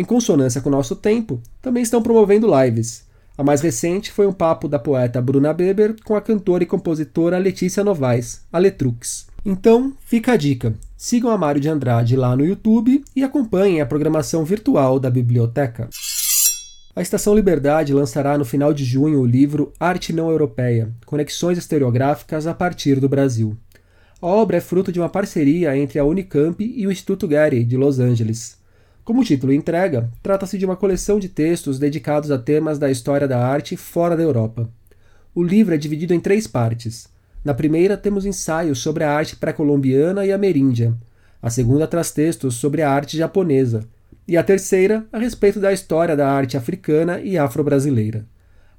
Em 0.00 0.04
consonância 0.04 0.62
com 0.62 0.70
o 0.70 0.72
nosso 0.72 0.96
tempo, 0.96 1.42
também 1.60 1.82
estão 1.82 2.02
promovendo 2.02 2.48
lives. 2.58 3.04
A 3.36 3.44
mais 3.44 3.60
recente 3.60 4.10
foi 4.10 4.26
um 4.26 4.32
papo 4.32 4.66
da 4.66 4.78
poeta 4.78 5.20
Bruna 5.20 5.52
Beber 5.52 5.94
com 6.02 6.16
a 6.16 6.22
cantora 6.22 6.62
e 6.62 6.66
compositora 6.66 7.36
Letícia 7.36 7.84
Novaes, 7.84 8.40
a 8.50 8.58
Letrux. 8.58 9.26
Então, 9.44 9.92
fica 10.00 10.32
a 10.32 10.36
dica. 10.38 10.74
Sigam 10.96 11.30
a 11.30 11.36
Mário 11.36 11.60
de 11.60 11.68
Andrade 11.68 12.16
lá 12.16 12.34
no 12.34 12.46
YouTube 12.46 13.04
e 13.14 13.22
acompanhem 13.22 13.82
a 13.82 13.84
programação 13.84 14.42
virtual 14.42 14.98
da 14.98 15.10
biblioteca. 15.10 15.90
A 16.96 17.02
Estação 17.02 17.34
Liberdade 17.34 17.92
lançará 17.92 18.38
no 18.38 18.44
final 18.46 18.72
de 18.72 18.86
junho 18.86 19.20
o 19.20 19.26
livro 19.26 19.70
Arte 19.78 20.14
Não 20.14 20.30
Europeia 20.30 20.90
Conexões 21.04 21.58
Historiográficas 21.58 22.46
a 22.46 22.54
partir 22.54 22.98
do 22.98 23.06
Brasil. 23.06 23.54
A 24.22 24.26
obra 24.26 24.56
é 24.56 24.60
fruto 24.62 24.90
de 24.90 24.98
uma 24.98 25.10
parceria 25.10 25.76
entre 25.76 25.98
a 25.98 26.06
Unicamp 26.06 26.64
e 26.64 26.86
o 26.86 26.90
Instituto 26.90 27.28
Getty, 27.28 27.64
de 27.64 27.76
Los 27.76 27.98
Angeles. 27.98 28.59
Como 29.04 29.22
o 29.22 29.24
título 29.24 29.52
entrega, 29.52 30.10
trata-se 30.22 30.58
de 30.58 30.64
uma 30.64 30.76
coleção 30.76 31.18
de 31.18 31.28
textos 31.28 31.78
dedicados 31.78 32.30
a 32.30 32.38
temas 32.38 32.78
da 32.78 32.90
história 32.90 33.26
da 33.26 33.44
arte 33.44 33.76
fora 33.76 34.16
da 34.16 34.22
Europa. 34.22 34.70
O 35.34 35.42
livro 35.42 35.74
é 35.74 35.78
dividido 35.78 36.12
em 36.12 36.20
três 36.20 36.46
partes. 36.46 37.08
Na 37.44 37.54
primeira, 37.54 37.96
temos 37.96 38.26
ensaios 38.26 38.80
sobre 38.80 39.02
a 39.02 39.12
arte 39.12 39.36
pré-colombiana 39.36 40.26
e 40.26 40.32
ameríndia. 40.32 40.94
A 41.42 41.48
segunda 41.48 41.86
traz 41.86 42.10
textos 42.10 42.56
sobre 42.56 42.82
a 42.82 42.90
arte 42.90 43.16
japonesa. 43.16 43.88
E 44.28 44.36
a 44.36 44.44
terceira, 44.44 45.06
a 45.10 45.18
respeito 45.18 45.58
da 45.58 45.72
história 45.72 46.14
da 46.14 46.28
arte 46.30 46.56
africana 46.56 47.20
e 47.20 47.38
afro-brasileira. 47.38 48.26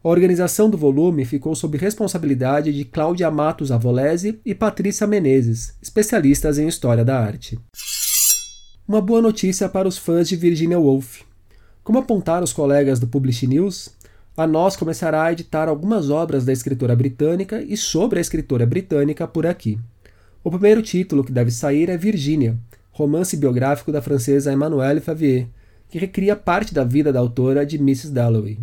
A 0.03 0.09
organização 0.09 0.69
do 0.69 0.77
volume 0.77 1.25
ficou 1.25 1.55
sob 1.55 1.77
responsabilidade 1.77 2.71
de 2.73 2.85
Cláudia 2.85 3.29
Matos 3.29 3.71
Avolese 3.71 4.39
e 4.45 4.55
Patrícia 4.55 5.05
Menezes, 5.05 5.75
especialistas 5.81 6.57
em 6.57 6.67
história 6.67 7.03
da 7.03 7.19
arte. 7.19 7.59
Uma 8.87 8.99
boa 8.99 9.21
notícia 9.21 9.69
para 9.69 9.87
os 9.87 9.97
fãs 9.97 10.27
de 10.27 10.35
Virginia 10.35 10.79
Woolf. 10.79 11.21
Como 11.83 11.99
apontaram 11.99 12.43
os 12.43 12.51
colegas 12.51 12.99
do 12.99 13.07
Publish 13.07 13.45
News, 13.45 13.89
a 14.35 14.47
Nós 14.47 14.75
começará 14.75 15.23
a 15.23 15.31
editar 15.31 15.69
algumas 15.69 16.09
obras 16.09 16.43
da 16.43 16.51
escritora 16.51 16.95
britânica 16.95 17.61
e 17.61 17.77
sobre 17.77 18.17
a 18.17 18.21
escritora 18.21 18.65
britânica 18.65 19.27
por 19.27 19.45
aqui. 19.45 19.79
O 20.43 20.49
primeiro 20.49 20.81
título 20.81 21.23
que 21.23 21.31
deve 21.31 21.51
sair 21.51 21.89
é 21.89 21.95
Virginia, 21.95 22.57
romance 22.91 23.37
biográfico 23.37 23.91
da 23.91 24.01
francesa 24.01 24.51
Emmanuelle 24.51 24.99
Favier, 24.99 25.47
que 25.87 25.99
recria 25.99 26.35
parte 26.35 26.73
da 26.73 26.83
vida 26.83 27.13
da 27.13 27.19
autora 27.19 27.65
de 27.65 27.77
Mrs. 27.77 28.11
Dalloway. 28.11 28.57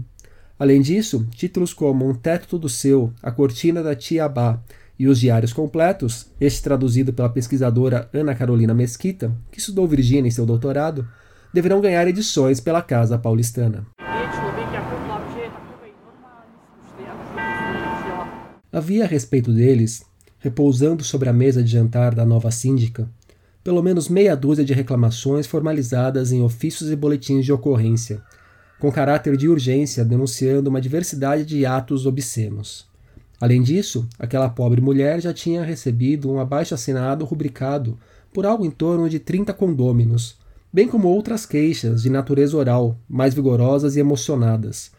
Além 0.58 0.82
disso, 0.82 1.26
títulos 1.30 1.72
como 1.72 2.06
Um 2.06 2.12
Teto 2.12 2.48
Todo 2.48 2.68
Seu, 2.68 3.12
A 3.22 3.30
Cortina 3.30 3.82
da 3.82 3.94
Tia 3.94 4.28
Bá 4.28 4.58
e 4.98 5.06
os 5.06 5.20
diários 5.20 5.52
completos, 5.52 6.26
este 6.40 6.62
traduzido 6.62 7.12
pela 7.12 7.28
pesquisadora 7.28 8.08
Ana 8.12 8.34
Carolina 8.34 8.74
Mesquita, 8.74 9.32
que 9.50 9.60
estudou 9.60 9.86
Virgínia 9.86 10.28
em 10.28 10.32
seu 10.32 10.44
doutorado, 10.44 11.06
deverão 11.54 11.80
ganhar 11.80 12.06
edições 12.08 12.60
pela 12.60 12.82
Casa 12.82 13.18
Paulistana. 13.18 13.86
Havia 18.72 19.04
a 19.04 19.06
respeito 19.06 19.52
deles, 19.52 20.04
repousando 20.38 21.02
sobre 21.02 21.28
a 21.28 21.32
mesa 21.32 21.62
de 21.62 21.70
jantar 21.70 22.14
da 22.14 22.24
nova 22.24 22.50
síndica, 22.50 23.08
pelo 23.64 23.82
menos 23.82 24.08
meia 24.08 24.36
dúzia 24.36 24.64
de 24.64 24.72
reclamações 24.72 25.46
formalizadas 25.46 26.32
em 26.32 26.42
ofícios 26.42 26.90
e 26.90 26.96
boletins 26.96 27.44
de 27.44 27.52
ocorrência, 27.52 28.22
com 28.78 28.92
caráter 28.92 29.36
de 29.36 29.48
urgência 29.48 30.04
denunciando 30.04 30.70
uma 30.70 30.80
diversidade 30.80 31.44
de 31.44 31.66
atos 31.66 32.06
obscenos. 32.06 32.86
Além 33.40 33.62
disso, 33.62 34.08
aquela 34.18 34.48
pobre 34.48 34.80
mulher 34.80 35.20
já 35.20 35.32
tinha 35.32 35.62
recebido 35.62 36.30
um 36.30 36.40
abaixo-assinado 36.40 37.24
rubricado 37.24 37.96
por 38.32 38.44
algo 38.44 38.64
em 38.64 38.70
torno 38.70 39.08
de 39.08 39.18
30 39.18 39.52
condôminos, 39.54 40.36
bem 40.72 40.88
como 40.88 41.08
outras 41.08 41.46
queixas 41.46 42.02
de 42.02 42.10
natureza 42.10 42.56
oral, 42.56 42.96
mais 43.08 43.34
vigorosas 43.34 43.96
e 43.96 44.00
emocionadas. 44.00 44.90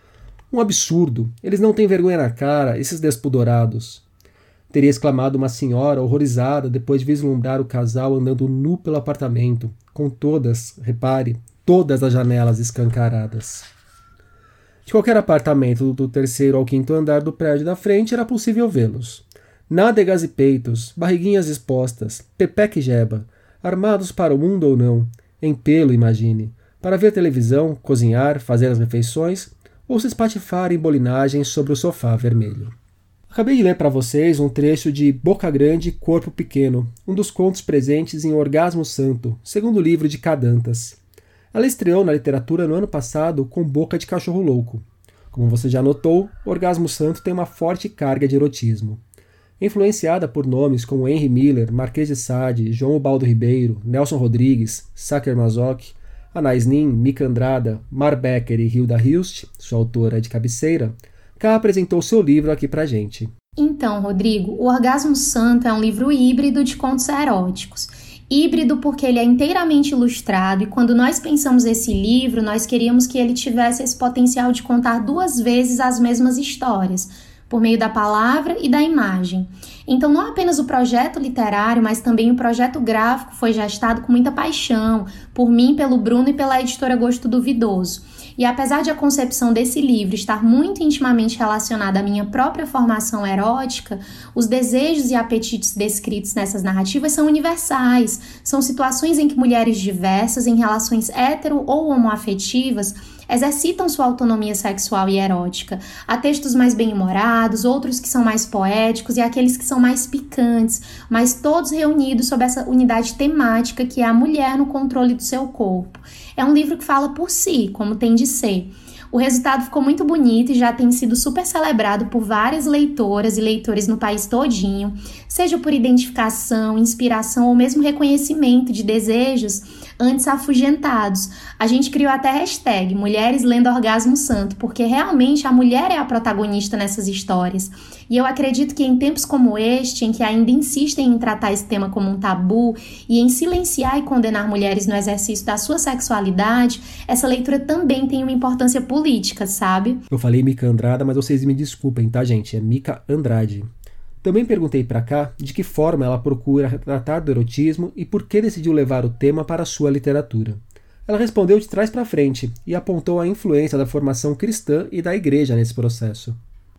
Um 0.52 0.60
absurdo! 0.60 1.30
Eles 1.44 1.60
não 1.60 1.74
têm 1.74 1.86
vergonha 1.86 2.18
na 2.18 2.30
cara, 2.30 2.80
esses 2.80 3.00
despudorados! 3.00 4.02
Teria 4.72 4.90
exclamado 4.90 5.38
uma 5.38 5.50
senhora 5.50 6.02
horrorizada 6.02 6.70
depois 6.70 7.02
de 7.02 7.08
vislumbrar 7.08 7.60
o 7.60 7.66
casal 7.66 8.16
andando 8.16 8.48
nu 8.48 8.78
pelo 8.78 8.98
apartamento, 8.98 9.70
com 9.94 10.10
todas, 10.10 10.76
repare, 10.82 11.38
todas 11.66 12.04
as 12.04 12.14
janelas 12.14 12.60
escancaradas. 12.60 13.79
De 14.90 14.92
qualquer 14.92 15.16
apartamento 15.16 15.94
do 15.94 16.08
terceiro 16.08 16.58
ao 16.58 16.66
quinto 16.66 16.96
andar 16.96 17.22
do 17.22 17.32
prédio 17.32 17.64
da 17.64 17.76
frente 17.76 18.16
era 18.16 18.26
possível 18.26 18.68
vê-los. 18.68 19.24
Nádegas 19.70 20.24
e 20.24 20.28
peitos, 20.28 20.94
barriguinhas 20.98 21.48
expostas, 21.48 22.24
pepeque 22.36 22.80
e 22.80 22.82
jeba, 22.82 23.24
armados 23.62 24.12
para 24.12 24.34
o 24.34 24.38
mundo 24.40 24.64
ou 24.64 24.76
não, 24.76 25.08
em 25.40 25.54
pelo, 25.54 25.94
imagine, 25.94 26.52
para 26.82 26.98
ver 26.98 27.12
televisão, 27.12 27.78
cozinhar, 27.84 28.40
fazer 28.40 28.66
as 28.66 28.80
refeições 28.80 29.52
ou 29.88 30.00
se 30.00 30.08
espatifar 30.08 30.72
em 30.72 30.80
bolinagens 30.80 31.50
sobre 31.50 31.72
o 31.72 31.76
sofá 31.76 32.16
vermelho. 32.16 32.74
Acabei 33.30 33.58
de 33.58 33.62
ler 33.62 33.76
para 33.76 33.90
vocês 33.90 34.40
um 34.40 34.50
trecho 34.50 34.92
de 34.92 35.12
Boca 35.12 35.52
Grande, 35.52 35.92
Corpo 35.92 36.32
Pequeno, 36.32 36.92
um 37.08 37.14
dos 37.14 37.30
contos 37.30 37.62
presentes 37.62 38.26
em 38.26 38.34
Orgasmo 38.34 38.84
Santo, 38.84 39.38
segundo 39.44 39.80
livro 39.80 40.10
de 40.10 40.18
Cadantas. 40.18 40.99
Ela 41.54 41.66
estreou 41.66 42.06
na 42.06 42.14
literatura 42.14 42.68
no 42.68 42.76
ano 42.76 42.88
passado 42.88 43.46
com 43.46 43.64
Boca 43.64 43.98
de 43.98 44.06
Cachorro 44.06 44.42
Louco. 44.42 44.82
Como 45.32 45.50
você 45.50 45.70
já 45.70 45.82
notou, 45.82 46.30
Orgasmo 46.46 46.88
Santo 46.88 47.24
tem 47.24 47.34
uma 47.34 47.46
forte 47.46 47.90
carga 47.90 48.28
de 48.28 48.36
erotismo. 48.36 49.00
Influenciada 49.62 50.28
por 50.28 50.46
nomes 50.46 50.86
como 50.86 51.08
Henry 51.08 51.30
Miller, 51.30 51.72
Marquês 51.72 52.08
de 52.08 52.16
Sade, 52.16 52.72
João 52.72 52.96
Ubaldo 52.96 53.26
Ribeiro, 53.26 53.82
Nelson 53.84 54.18
Rodrigues, 54.18 54.88
Saker 54.96 55.36
Mazoc, 55.36 55.82
Anais 56.34 56.66
Nin, 56.66 56.88
Mika 56.88 57.26
Andrada, 57.26 57.82
Mar 57.92 58.16
Becker 58.16 58.60
e 58.60 58.68
Hilda 58.68 59.02
Hilst, 59.02 59.46
sua 59.58 59.80
autora 59.80 60.22
de 60.22 60.30
cabeceira, 60.30 60.96
Ká 61.40 61.56
apresentou 61.56 62.02
seu 62.02 62.22
livro 62.22 62.52
aqui 62.52 62.68
pra 62.68 62.86
gente. 62.86 63.30
Então, 63.58 64.02
Rodrigo, 64.02 64.52
O 64.60 64.68
Orgasmo 64.68 65.16
Santo 65.16 65.70
é 65.70 65.74
um 65.74 65.80
livro 65.80 66.12
híbrido 66.12 66.66
de 66.66 66.76
contos 66.76 67.08
eróticos. 67.08 67.88
Híbrido 68.32 68.78
porque 68.78 69.06
ele 69.08 69.18
é 69.18 69.24
inteiramente 69.24 69.92
ilustrado 69.92 70.64
e 70.64 70.68
quando 70.68 70.94
nós 70.94 71.20
pensamos 71.20 71.66
esse 71.66 71.92
livro, 71.92 72.44
nós 72.44 72.66
queríamos 72.66 73.08
que 73.08 73.18
ele 73.18 73.34
tivesse 73.34 73.82
esse 73.82 73.98
potencial 73.98 74.52
de 74.52 74.62
contar 74.62 75.00
duas 75.00 75.40
vezes 75.40 75.80
as 75.80 76.00
mesmas 76.00 76.38
histórias, 76.38 77.10
por 77.50 77.60
meio 77.60 77.80
da 77.80 77.90
palavra 77.90 78.56
e 78.62 78.70
da 78.70 78.84
imagem. 78.84 79.48
Então, 79.88 80.14
não 80.14 80.28
apenas 80.30 80.60
o 80.60 80.66
projeto 80.66 81.20
literário, 81.20 81.82
mas 81.82 82.00
também 82.00 82.30
o 82.30 82.36
projeto 82.36 82.80
gráfico 82.80 83.34
foi 83.34 83.52
gestado 83.52 84.02
com 84.02 84.12
muita 84.12 84.32
paixão 84.32 85.08
por 85.34 85.50
mim, 85.50 85.76
pelo 85.76 85.98
Bruno 85.98 86.30
e 86.30 86.34
pela 86.34 86.62
editora 86.62 86.96
Gosto 86.96 87.28
Duvidoso. 87.28 88.04
E 88.40 88.46
apesar 88.46 88.82
de 88.82 88.90
a 88.90 88.96
concepção 88.96 89.52
desse 89.52 89.82
livro 89.82 90.16
estar 90.16 90.42
muito 90.42 90.82
intimamente 90.82 91.38
relacionada 91.38 92.00
à 92.00 92.04
minha 92.04 92.24
própria 92.24 92.66
formação 92.66 93.28
erótica, 93.28 94.00
os 94.34 94.48
desejos 94.48 95.12
e 95.12 95.16
apetites 95.16 95.76
descritos 95.76 96.34
nessas 96.34 96.64
narrativas 96.64 97.12
são 97.12 97.28
universais. 97.28 98.40
São 98.42 98.62
situações 98.62 99.20
em 99.20 99.28
que 99.28 99.38
mulheres 99.38 99.78
diversas, 99.78 100.48
em 100.48 100.56
relações 100.56 101.10
hetero 101.10 101.66
ou 101.68 101.90
homoafetivas, 101.90 102.96
exercitam 103.30 103.88
sua 103.88 104.06
autonomia 104.06 104.56
sexual 104.56 105.08
e 105.08 105.18
erótica. 105.18 105.80
Há 106.08 106.18
textos 106.18 106.56
mais 106.56 106.74
bem-humorados, 106.74 107.64
outros 107.66 108.00
que 108.00 108.10
são 108.10 108.24
mais 108.24 108.46
poéticos 108.46 109.18
e 109.18 109.22
aqueles 109.22 109.56
que 109.56 109.66
são 109.66 109.80
mais 109.80 110.08
picantes, 110.08 110.82
mas 111.10 111.36
todos 111.36 111.72
reunidos 111.72 112.28
sob 112.28 112.44
essa 112.44 112.68
unidade 112.68 113.14
temática 113.14 113.86
que 113.86 114.02
é 114.02 114.06
a 114.06 114.14
mulher 114.14 114.58
no 114.58 114.66
controle 114.66 115.14
do 115.14 115.24
seu 115.24 115.48
corpo. 115.48 116.00
É 116.36 116.44
um 116.44 116.54
livro 116.54 116.78
que 116.78 116.84
fala 116.84 117.10
por 117.10 117.30
si, 117.30 117.70
como 117.74 117.96
tem 117.96 118.16
de 118.16 118.26
ser. 118.26 118.72
O 119.12 119.18
resultado 119.18 119.64
ficou 119.64 119.82
muito 119.82 120.04
bonito 120.04 120.52
e 120.52 120.56
já 120.56 120.72
tem 120.72 120.92
sido 120.92 121.16
super 121.16 121.44
celebrado 121.44 122.06
por 122.08 122.22
várias 122.22 122.68
leitoras 122.68 123.40
e 123.40 123.42
leitores 123.42 123.88
no 123.88 123.98
país 123.98 124.28
todinho, 124.28 124.94
seja 125.28 125.58
por 125.58 125.74
identificação, 125.74 126.78
inspiração 126.78 127.48
ou 127.48 127.56
mesmo 127.56 127.82
reconhecimento 127.82 128.72
de 128.72 128.84
desejos 128.84 129.64
antes 130.00 130.28
afugentados. 130.28 131.30
A 131.58 131.68
gente 131.68 131.90
criou 131.90 132.12
até 132.12 132.32
hashtag 132.32 132.96
Mulheres 132.96 133.44
Lendo 133.44 133.70
Orgasmo 133.70 134.16
Santo, 134.16 134.56
porque 134.56 134.86
realmente 134.86 135.46
a 135.46 135.52
mulher 135.52 135.92
é 135.92 135.98
a 135.98 136.06
protagonista 136.06 136.78
nessas 136.78 137.08
histórias. 137.08 137.70
E 138.10 138.18
eu 138.18 138.26
acredito 138.26 138.74
que 138.74 138.84
em 138.84 138.98
tempos 138.98 139.26
como 139.26 139.58
este, 139.58 140.06
em 140.06 140.12
que 140.12 140.24
ainda 140.24 140.50
insistem 140.50 141.08
em 141.08 141.18
tratar 141.20 141.52
esse 141.52 141.66
tema 141.66 141.90
como 141.90 142.10
um 142.10 142.20
tabu 142.20 142.76
e 143.08 143.20
em 143.20 143.30
silenciar 143.30 144.00
e 144.00 144.04
condenar 144.04 144.48
mulheres 144.48 144.88
no 144.88 144.96
exercício 144.96 145.46
da 145.46 145.58
sua 145.58 145.78
sexualidade, 145.78 146.82
essa 147.08 147.28
leitura 147.28 147.60
também 147.60 148.08
tem 148.08 148.24
uma 148.24 148.32
importância 148.32 148.82
política, 148.82 149.46
sabe? 149.46 150.00
Eu 150.10 150.18
falei 150.18 150.42
Mica 150.42 150.66
Andrada, 150.66 151.04
mas 151.04 151.16
vocês 151.16 151.44
me 151.44 151.54
desculpem, 151.54 152.10
tá, 152.10 152.24
gente? 152.24 152.56
É 152.56 152.60
Mica 152.60 153.04
Andrade. 153.08 153.64
Também 154.22 154.44
perguntei 154.44 154.84
para 154.84 155.02
cá 155.02 155.32
de 155.38 155.54
que 155.54 155.64
forma 155.64 156.06
ela 156.06 156.18
procura 156.18 156.78
tratar 156.78 157.22
do 157.22 157.32
erotismo 157.32 157.92
e 157.96 158.04
por 158.04 158.24
que 158.24 158.42
decidiu 158.42 158.74
levar 158.74 159.06
o 159.06 159.10
tema 159.10 159.46
para 159.46 159.64
a 159.64 159.66
sua 159.66 159.90
literatura. 159.90 160.58
Ela 161.08 161.18
respondeu 161.18 161.60
de 161.60 161.68
trás 161.68 161.90
para 161.90 162.06
frente 162.06 162.54
e 162.68 162.76
apontou 162.76 163.20
a 163.20 163.28
influência 163.28 163.78
da 163.78 163.86
formação 163.86 164.36
cristã 164.36 164.88
e 164.92 165.02
da 165.02 165.16
igreja 165.16 165.56
nesse 165.56 165.74
processo. 165.74 166.36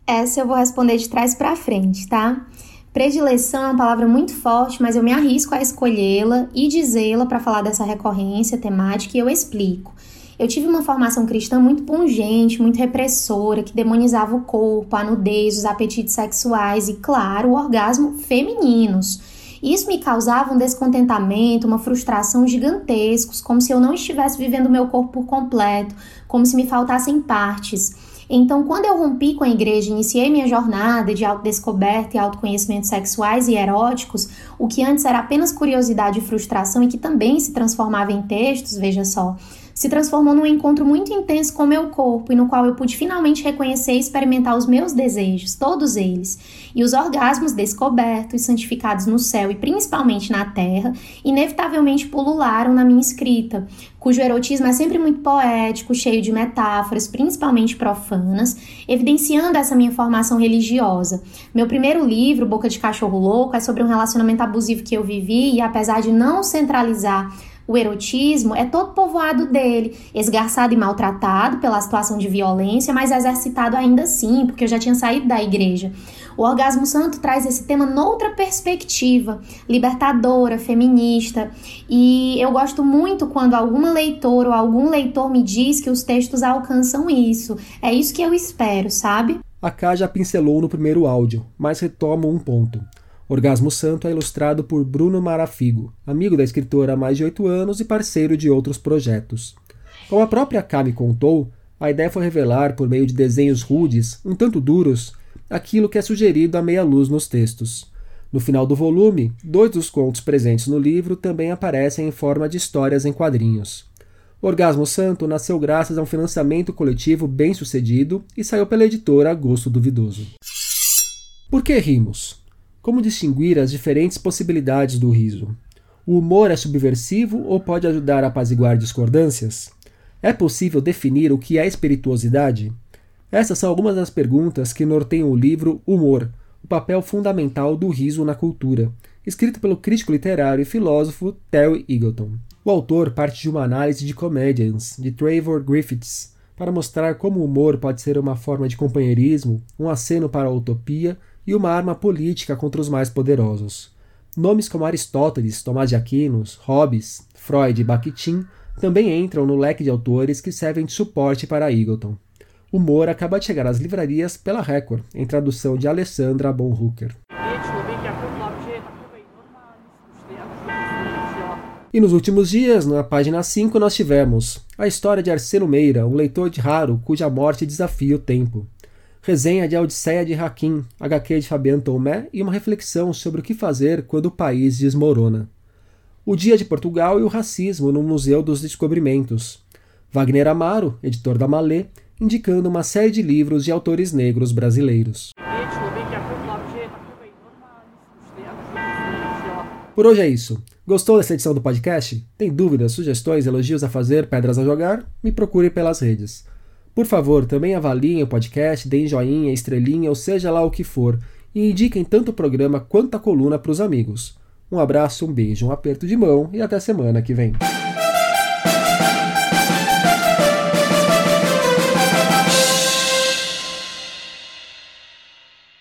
Essa 0.07 0.41
eu 0.41 0.47
vou 0.47 0.55
responder 0.55 0.97
de 0.97 1.09
trás 1.09 1.35
para 1.35 1.55
frente, 1.55 2.07
tá? 2.07 2.45
Predileção 2.93 3.63
é 3.63 3.67
uma 3.67 3.77
palavra 3.77 4.07
muito 4.07 4.33
forte, 4.33 4.81
mas 4.81 4.95
eu 4.95 5.03
me 5.03 5.13
arrisco 5.13 5.55
a 5.55 5.61
escolhê-la 5.61 6.47
e 6.53 6.67
dizê-la 6.67 7.25
para 7.25 7.39
falar 7.39 7.61
dessa 7.61 7.85
recorrência 7.85 8.57
temática 8.57 9.17
e 9.17 9.19
eu 9.19 9.29
explico. 9.29 9.93
Eu 10.41 10.47
tive 10.47 10.65
uma 10.65 10.81
formação 10.81 11.27
cristã 11.27 11.59
muito 11.59 11.83
pungente, 11.83 12.59
muito 12.59 12.75
repressora, 12.75 13.61
que 13.61 13.75
demonizava 13.75 14.35
o 14.35 14.41
corpo, 14.41 14.95
a 14.95 15.03
nudez, 15.03 15.59
os 15.59 15.65
apetites 15.65 16.15
sexuais 16.15 16.89
e, 16.89 16.95
claro, 16.95 17.49
o 17.49 17.53
orgasmo 17.53 18.13
femininos. 18.13 19.21
Isso 19.61 19.87
me 19.87 19.99
causava 19.99 20.51
um 20.51 20.57
descontentamento, 20.57 21.67
uma 21.67 21.77
frustração 21.77 22.47
gigantescos, 22.47 23.39
como 23.39 23.61
se 23.61 23.71
eu 23.71 23.79
não 23.79 23.93
estivesse 23.93 24.35
vivendo 24.39 24.65
o 24.65 24.71
meu 24.71 24.87
corpo 24.87 25.11
por 25.21 25.27
completo, 25.27 25.93
como 26.27 26.43
se 26.43 26.55
me 26.55 26.65
faltassem 26.65 27.21
partes. 27.21 27.93
Então, 28.27 28.63
quando 28.63 28.85
eu 28.85 28.97
rompi 28.97 29.35
com 29.35 29.43
a 29.43 29.49
igreja 29.49 29.91
iniciei 29.91 30.27
minha 30.31 30.47
jornada 30.47 31.13
de 31.13 31.23
autodescoberta 31.23 32.17
e 32.17 32.19
autoconhecimento 32.19 32.87
sexuais 32.87 33.47
e 33.47 33.53
eróticos, 33.53 34.27
o 34.57 34.67
que 34.67 34.81
antes 34.81 35.05
era 35.05 35.19
apenas 35.19 35.51
curiosidade 35.51 36.17
e 36.17 36.21
frustração 36.23 36.81
e 36.81 36.87
que 36.87 36.97
também 36.97 37.39
se 37.39 37.51
transformava 37.51 38.11
em 38.11 38.23
textos, 38.23 38.75
veja 38.77 39.05
só, 39.05 39.35
se 39.73 39.89
transformou 39.89 40.33
num 40.33 40.45
encontro 40.45 40.85
muito 40.85 41.11
intenso 41.11 41.53
com 41.53 41.65
meu 41.65 41.87
corpo 41.87 42.31
e 42.31 42.35
no 42.35 42.47
qual 42.47 42.65
eu 42.65 42.75
pude 42.75 42.95
finalmente 42.95 43.43
reconhecer 43.43 43.93
e 43.93 43.99
experimentar 43.99 44.57
os 44.57 44.65
meus 44.65 44.93
desejos, 44.93 45.55
todos 45.55 45.95
eles, 45.95 46.39
e 46.75 46.83
os 46.83 46.93
orgasmos 46.93 47.51
descobertos, 47.51 48.41
santificados 48.41 49.05
no 49.05 49.19
céu 49.19 49.51
e 49.51 49.55
principalmente 49.55 50.31
na 50.31 50.45
terra, 50.45 50.93
inevitavelmente 51.23 52.07
pulularam 52.07 52.73
na 52.73 52.85
minha 52.85 53.01
escrita, 53.01 53.67
cujo 53.99 54.21
erotismo 54.21 54.67
é 54.67 54.73
sempre 54.73 54.97
muito 54.97 55.19
poético, 55.19 55.93
cheio 55.93 56.21
de 56.21 56.31
metáforas, 56.31 57.07
principalmente 57.07 57.75
profanas, 57.75 58.57
evidenciando 58.87 59.57
essa 59.57 59.75
minha 59.75 59.91
formação 59.91 60.39
religiosa. 60.39 61.21
Meu 61.53 61.67
primeiro 61.67 62.05
livro, 62.05 62.45
Boca 62.45 62.67
de 62.67 62.79
Cachorro 62.79 63.19
Louco, 63.19 63.55
é 63.55 63.59
sobre 63.59 63.83
um 63.83 63.87
relacionamento 63.87 64.41
abusivo 64.41 64.83
que 64.83 64.95
eu 64.95 65.03
vivi 65.03 65.53
e 65.53 65.61
apesar 65.61 66.01
de 66.01 66.11
não 66.11 66.41
centralizar 66.41 67.31
o 67.67 67.77
erotismo 67.77 68.55
é 68.55 68.65
todo 68.65 68.93
povoado 68.93 69.47
dele, 69.47 69.97
esgarçado 70.13 70.73
e 70.73 70.77
maltratado 70.77 71.57
pela 71.57 71.79
situação 71.79 72.17
de 72.17 72.27
violência, 72.27 72.93
mas 72.93 73.11
exercitado 73.11 73.77
ainda 73.77 74.03
assim, 74.03 74.45
porque 74.45 74.63
eu 74.63 74.67
já 74.67 74.79
tinha 74.79 74.95
saído 74.95 75.27
da 75.27 75.41
igreja. 75.41 75.91
O 76.37 76.43
Orgasmo 76.43 76.85
Santo 76.85 77.19
traz 77.19 77.45
esse 77.45 77.63
tema 77.63 77.85
noutra 77.85 78.31
perspectiva, 78.31 79.41
libertadora, 79.67 80.57
feminista, 80.57 81.51
e 81.89 82.41
eu 82.41 82.51
gosto 82.51 82.83
muito 82.83 83.27
quando 83.27 83.53
alguma 83.53 83.91
leitora 83.91 84.49
ou 84.49 84.55
algum 84.55 84.89
leitor 84.89 85.29
me 85.29 85.43
diz 85.43 85.79
que 85.81 85.89
os 85.89 86.03
textos 86.03 86.41
alcançam 86.41 87.09
isso. 87.09 87.57
É 87.81 87.93
isso 87.93 88.13
que 88.13 88.21
eu 88.21 88.33
espero, 88.33 88.89
sabe? 88.89 89.39
A 89.61 89.69
K 89.69 89.95
já 89.95 90.07
pincelou 90.07 90.61
no 90.61 90.69
primeiro 90.69 91.05
áudio, 91.05 91.45
mas 91.57 91.79
retomo 91.79 92.29
um 92.29 92.39
ponto. 92.39 92.81
Orgasmo 93.31 93.71
Santo 93.71 94.09
é 94.09 94.11
ilustrado 94.11 94.61
por 94.61 94.83
Bruno 94.83 95.21
Marafigo, 95.21 95.93
amigo 96.05 96.35
da 96.35 96.43
escritora 96.43 96.91
há 96.91 96.97
mais 96.97 97.15
de 97.15 97.23
oito 97.23 97.47
anos 97.47 97.79
e 97.79 97.85
parceiro 97.85 98.35
de 98.35 98.49
outros 98.49 98.77
projetos. 98.77 99.55
Como 100.09 100.21
a 100.21 100.27
própria 100.27 100.61
Kami 100.61 100.91
contou, 100.91 101.49
a 101.79 101.89
ideia 101.89 102.11
foi 102.11 102.23
revelar, 102.23 102.75
por 102.75 102.89
meio 102.89 103.05
de 103.05 103.13
desenhos 103.13 103.61
rudes, 103.61 104.19
um 104.25 104.35
tanto 104.35 104.59
duros, 104.59 105.13
aquilo 105.49 105.87
que 105.87 105.97
é 105.97 106.01
sugerido 106.01 106.57
à 106.57 106.61
meia 106.61 106.83
luz 106.83 107.07
nos 107.07 107.25
textos. 107.25 107.89
No 108.33 108.41
final 108.41 108.67
do 108.67 108.75
volume, 108.75 109.31
dois 109.41 109.71
dos 109.71 109.89
contos 109.89 110.19
presentes 110.19 110.67
no 110.67 110.77
livro 110.77 111.15
também 111.15 111.51
aparecem 111.51 112.09
em 112.09 112.11
forma 112.11 112.49
de 112.49 112.57
histórias 112.57 113.05
em 113.05 113.13
quadrinhos. 113.13 113.85
Orgasmo 114.41 114.85
Santo 114.85 115.25
nasceu 115.25 115.57
graças 115.57 115.97
a 115.97 116.01
um 116.01 116.05
financiamento 116.05 116.73
coletivo 116.73 117.29
bem 117.29 117.53
sucedido 117.53 118.25
e 118.35 118.43
saiu 118.43 118.65
pela 118.65 118.83
editora 118.83 119.33
Gosto 119.33 119.69
Duvidoso. 119.69 120.27
Por 121.49 121.63
que 121.63 121.79
rimos? 121.79 122.40
Como 122.81 122.99
distinguir 122.99 123.59
as 123.59 123.69
diferentes 123.69 124.17
possibilidades 124.17 124.97
do 124.97 125.11
riso? 125.11 125.55
O 126.03 126.17
humor 126.17 126.49
é 126.49 126.55
subversivo 126.55 127.43
ou 127.43 127.59
pode 127.59 127.85
ajudar 127.85 128.23
a 128.23 128.27
apaziguar 128.27 128.75
discordâncias? 128.75 129.69
É 130.19 130.33
possível 130.33 130.81
definir 130.81 131.31
o 131.31 131.37
que 131.37 131.59
é 131.59 131.67
espirituosidade? 131.67 132.73
Essas 133.31 133.59
são 133.59 133.69
algumas 133.69 133.95
das 133.95 134.09
perguntas 134.09 134.73
que 134.73 134.83
norteiam 134.83 135.29
o 135.29 135.35
livro 135.35 135.79
Humor, 135.85 136.31
o 136.63 136.67
papel 136.67 137.03
fundamental 137.03 137.77
do 137.77 137.87
riso 137.87 138.25
na 138.25 138.33
cultura, 138.33 138.91
escrito 139.27 139.59
pelo 139.59 139.77
crítico 139.77 140.11
literário 140.11 140.63
e 140.63 140.65
filósofo 140.65 141.35
Terry 141.51 141.85
Eagleton. 141.87 142.31
O 142.65 142.71
autor 142.71 143.11
parte 143.11 143.43
de 143.43 143.49
uma 143.49 143.63
análise 143.63 144.03
de 144.03 144.15
Comedians, 144.15 144.95
de 144.97 145.11
Trevor 145.11 145.63
Griffiths, 145.63 146.33
para 146.55 146.71
mostrar 146.71 147.13
como 147.15 147.39
o 147.39 147.45
humor 147.45 147.77
pode 147.77 148.01
ser 148.01 148.17
uma 148.17 148.35
forma 148.35 148.67
de 148.67 148.75
companheirismo, 148.75 149.61
um 149.79 149.87
aceno 149.87 150.27
para 150.27 150.47
a 150.47 150.51
utopia 150.51 151.15
e 151.45 151.55
uma 151.55 151.69
arma 151.69 151.95
política 151.95 152.55
contra 152.55 152.81
os 152.81 152.89
mais 152.89 153.09
poderosos. 153.09 153.91
Nomes 154.35 154.69
como 154.69 154.85
Aristóteles, 154.85 155.61
Tomás 155.61 155.89
de 155.89 155.95
Aquinos, 155.95 156.55
Hobbes, 156.61 157.27
Freud 157.35 157.79
e 157.79 157.83
Bakhtin 157.83 158.45
também 158.79 159.19
entram 159.19 159.45
no 159.45 159.57
leque 159.57 159.83
de 159.83 159.89
autores 159.89 160.39
que 160.39 160.51
servem 160.51 160.85
de 160.85 160.93
suporte 160.93 161.45
para 161.45 161.71
Eagleton. 161.71 162.15
O 162.71 162.77
humor 162.77 163.09
acaba 163.09 163.37
de 163.37 163.45
chegar 163.45 163.67
às 163.67 163.79
livrarias 163.79 164.37
pela 164.37 164.61
Record, 164.61 165.03
em 165.13 165.25
tradução 165.25 165.75
de 165.75 165.87
Alessandra 165.87 166.53
Bonhooker. 166.53 167.13
E 171.93 171.99
nos 171.99 172.13
últimos 172.13 172.49
dias, 172.49 172.85
na 172.85 173.03
página 173.03 173.43
5, 173.43 173.77
nós 173.77 173.93
tivemos 173.93 174.65
a 174.77 174.87
história 174.87 175.21
de 175.21 175.29
Arseno 175.29 175.67
Meira, 175.67 176.07
um 176.07 176.15
leitor 176.15 176.49
de 176.49 176.61
raro 176.61 177.01
cuja 177.03 177.29
morte 177.29 177.65
desafia 177.65 178.15
o 178.15 178.19
tempo. 178.19 178.65
Resenha 179.23 179.67
de 179.67 179.77
Odisseia 179.77 180.25
de 180.25 180.33
Hakim, 180.33 180.83
HQ 180.99 181.41
de 181.41 181.47
Fabian 181.47 181.79
Tomé 181.79 182.27
e 182.33 182.41
uma 182.41 182.51
reflexão 182.51 183.13
sobre 183.13 183.39
o 183.39 183.43
que 183.43 183.53
fazer 183.53 184.07
quando 184.07 184.25
o 184.25 184.31
país 184.31 184.79
desmorona. 184.79 185.47
O 186.25 186.35
Dia 186.35 186.57
de 186.57 186.65
Portugal 186.65 187.19
e 187.19 187.23
o 187.23 187.27
Racismo 187.27 187.91
no 187.91 188.01
Museu 188.01 188.41
dos 188.41 188.61
Descobrimentos. 188.61 189.63
Wagner 190.11 190.47
Amaro, 190.47 190.97
editor 191.03 191.37
da 191.37 191.47
Malê, 191.47 191.85
indicando 192.19 192.67
uma 192.67 192.81
série 192.81 193.11
de 193.11 193.21
livros 193.21 193.63
de 193.63 193.71
autores 193.71 194.11
negros 194.11 194.51
brasileiros. 194.51 195.29
Por 199.95 200.07
hoje 200.07 200.21
é 200.21 200.27
isso. 200.27 200.63
Gostou 200.87 201.17
dessa 201.17 201.35
edição 201.35 201.53
do 201.53 201.61
podcast? 201.61 202.27
Tem 202.35 202.51
dúvidas, 202.51 202.93
sugestões, 202.93 203.45
elogios 203.45 203.83
a 203.83 203.89
fazer, 203.89 204.25
pedras 204.25 204.57
a 204.57 204.63
jogar? 204.63 205.07
Me 205.21 205.31
procure 205.31 205.69
pelas 205.69 205.99
redes. 205.99 206.43
Por 206.93 207.05
favor, 207.05 207.45
também 207.45 207.75
avaliem 207.75 208.21
o 208.21 208.27
podcast, 208.27 208.87
deem 208.87 209.07
joinha, 209.07 209.53
estrelinha 209.53 210.09
ou 210.09 210.15
seja 210.15 210.51
lá 210.51 210.61
o 210.63 210.71
que 210.71 210.83
for 210.83 211.17
e 211.53 211.71
indiquem 211.71 212.03
tanto 212.03 212.29
o 212.29 212.33
programa 212.33 212.79
quanto 212.79 213.15
a 213.15 213.19
coluna 213.19 213.57
para 213.57 213.71
os 213.71 213.81
amigos. 213.81 214.37
Um 214.71 214.79
abraço, 214.79 215.25
um 215.25 215.33
beijo, 215.33 215.67
um 215.67 215.71
aperto 215.71 216.07
de 216.07 216.15
mão 216.15 216.49
e 216.53 216.61
até 216.61 216.79
semana 216.79 217.21
que 217.21 217.33
vem. 217.33 217.53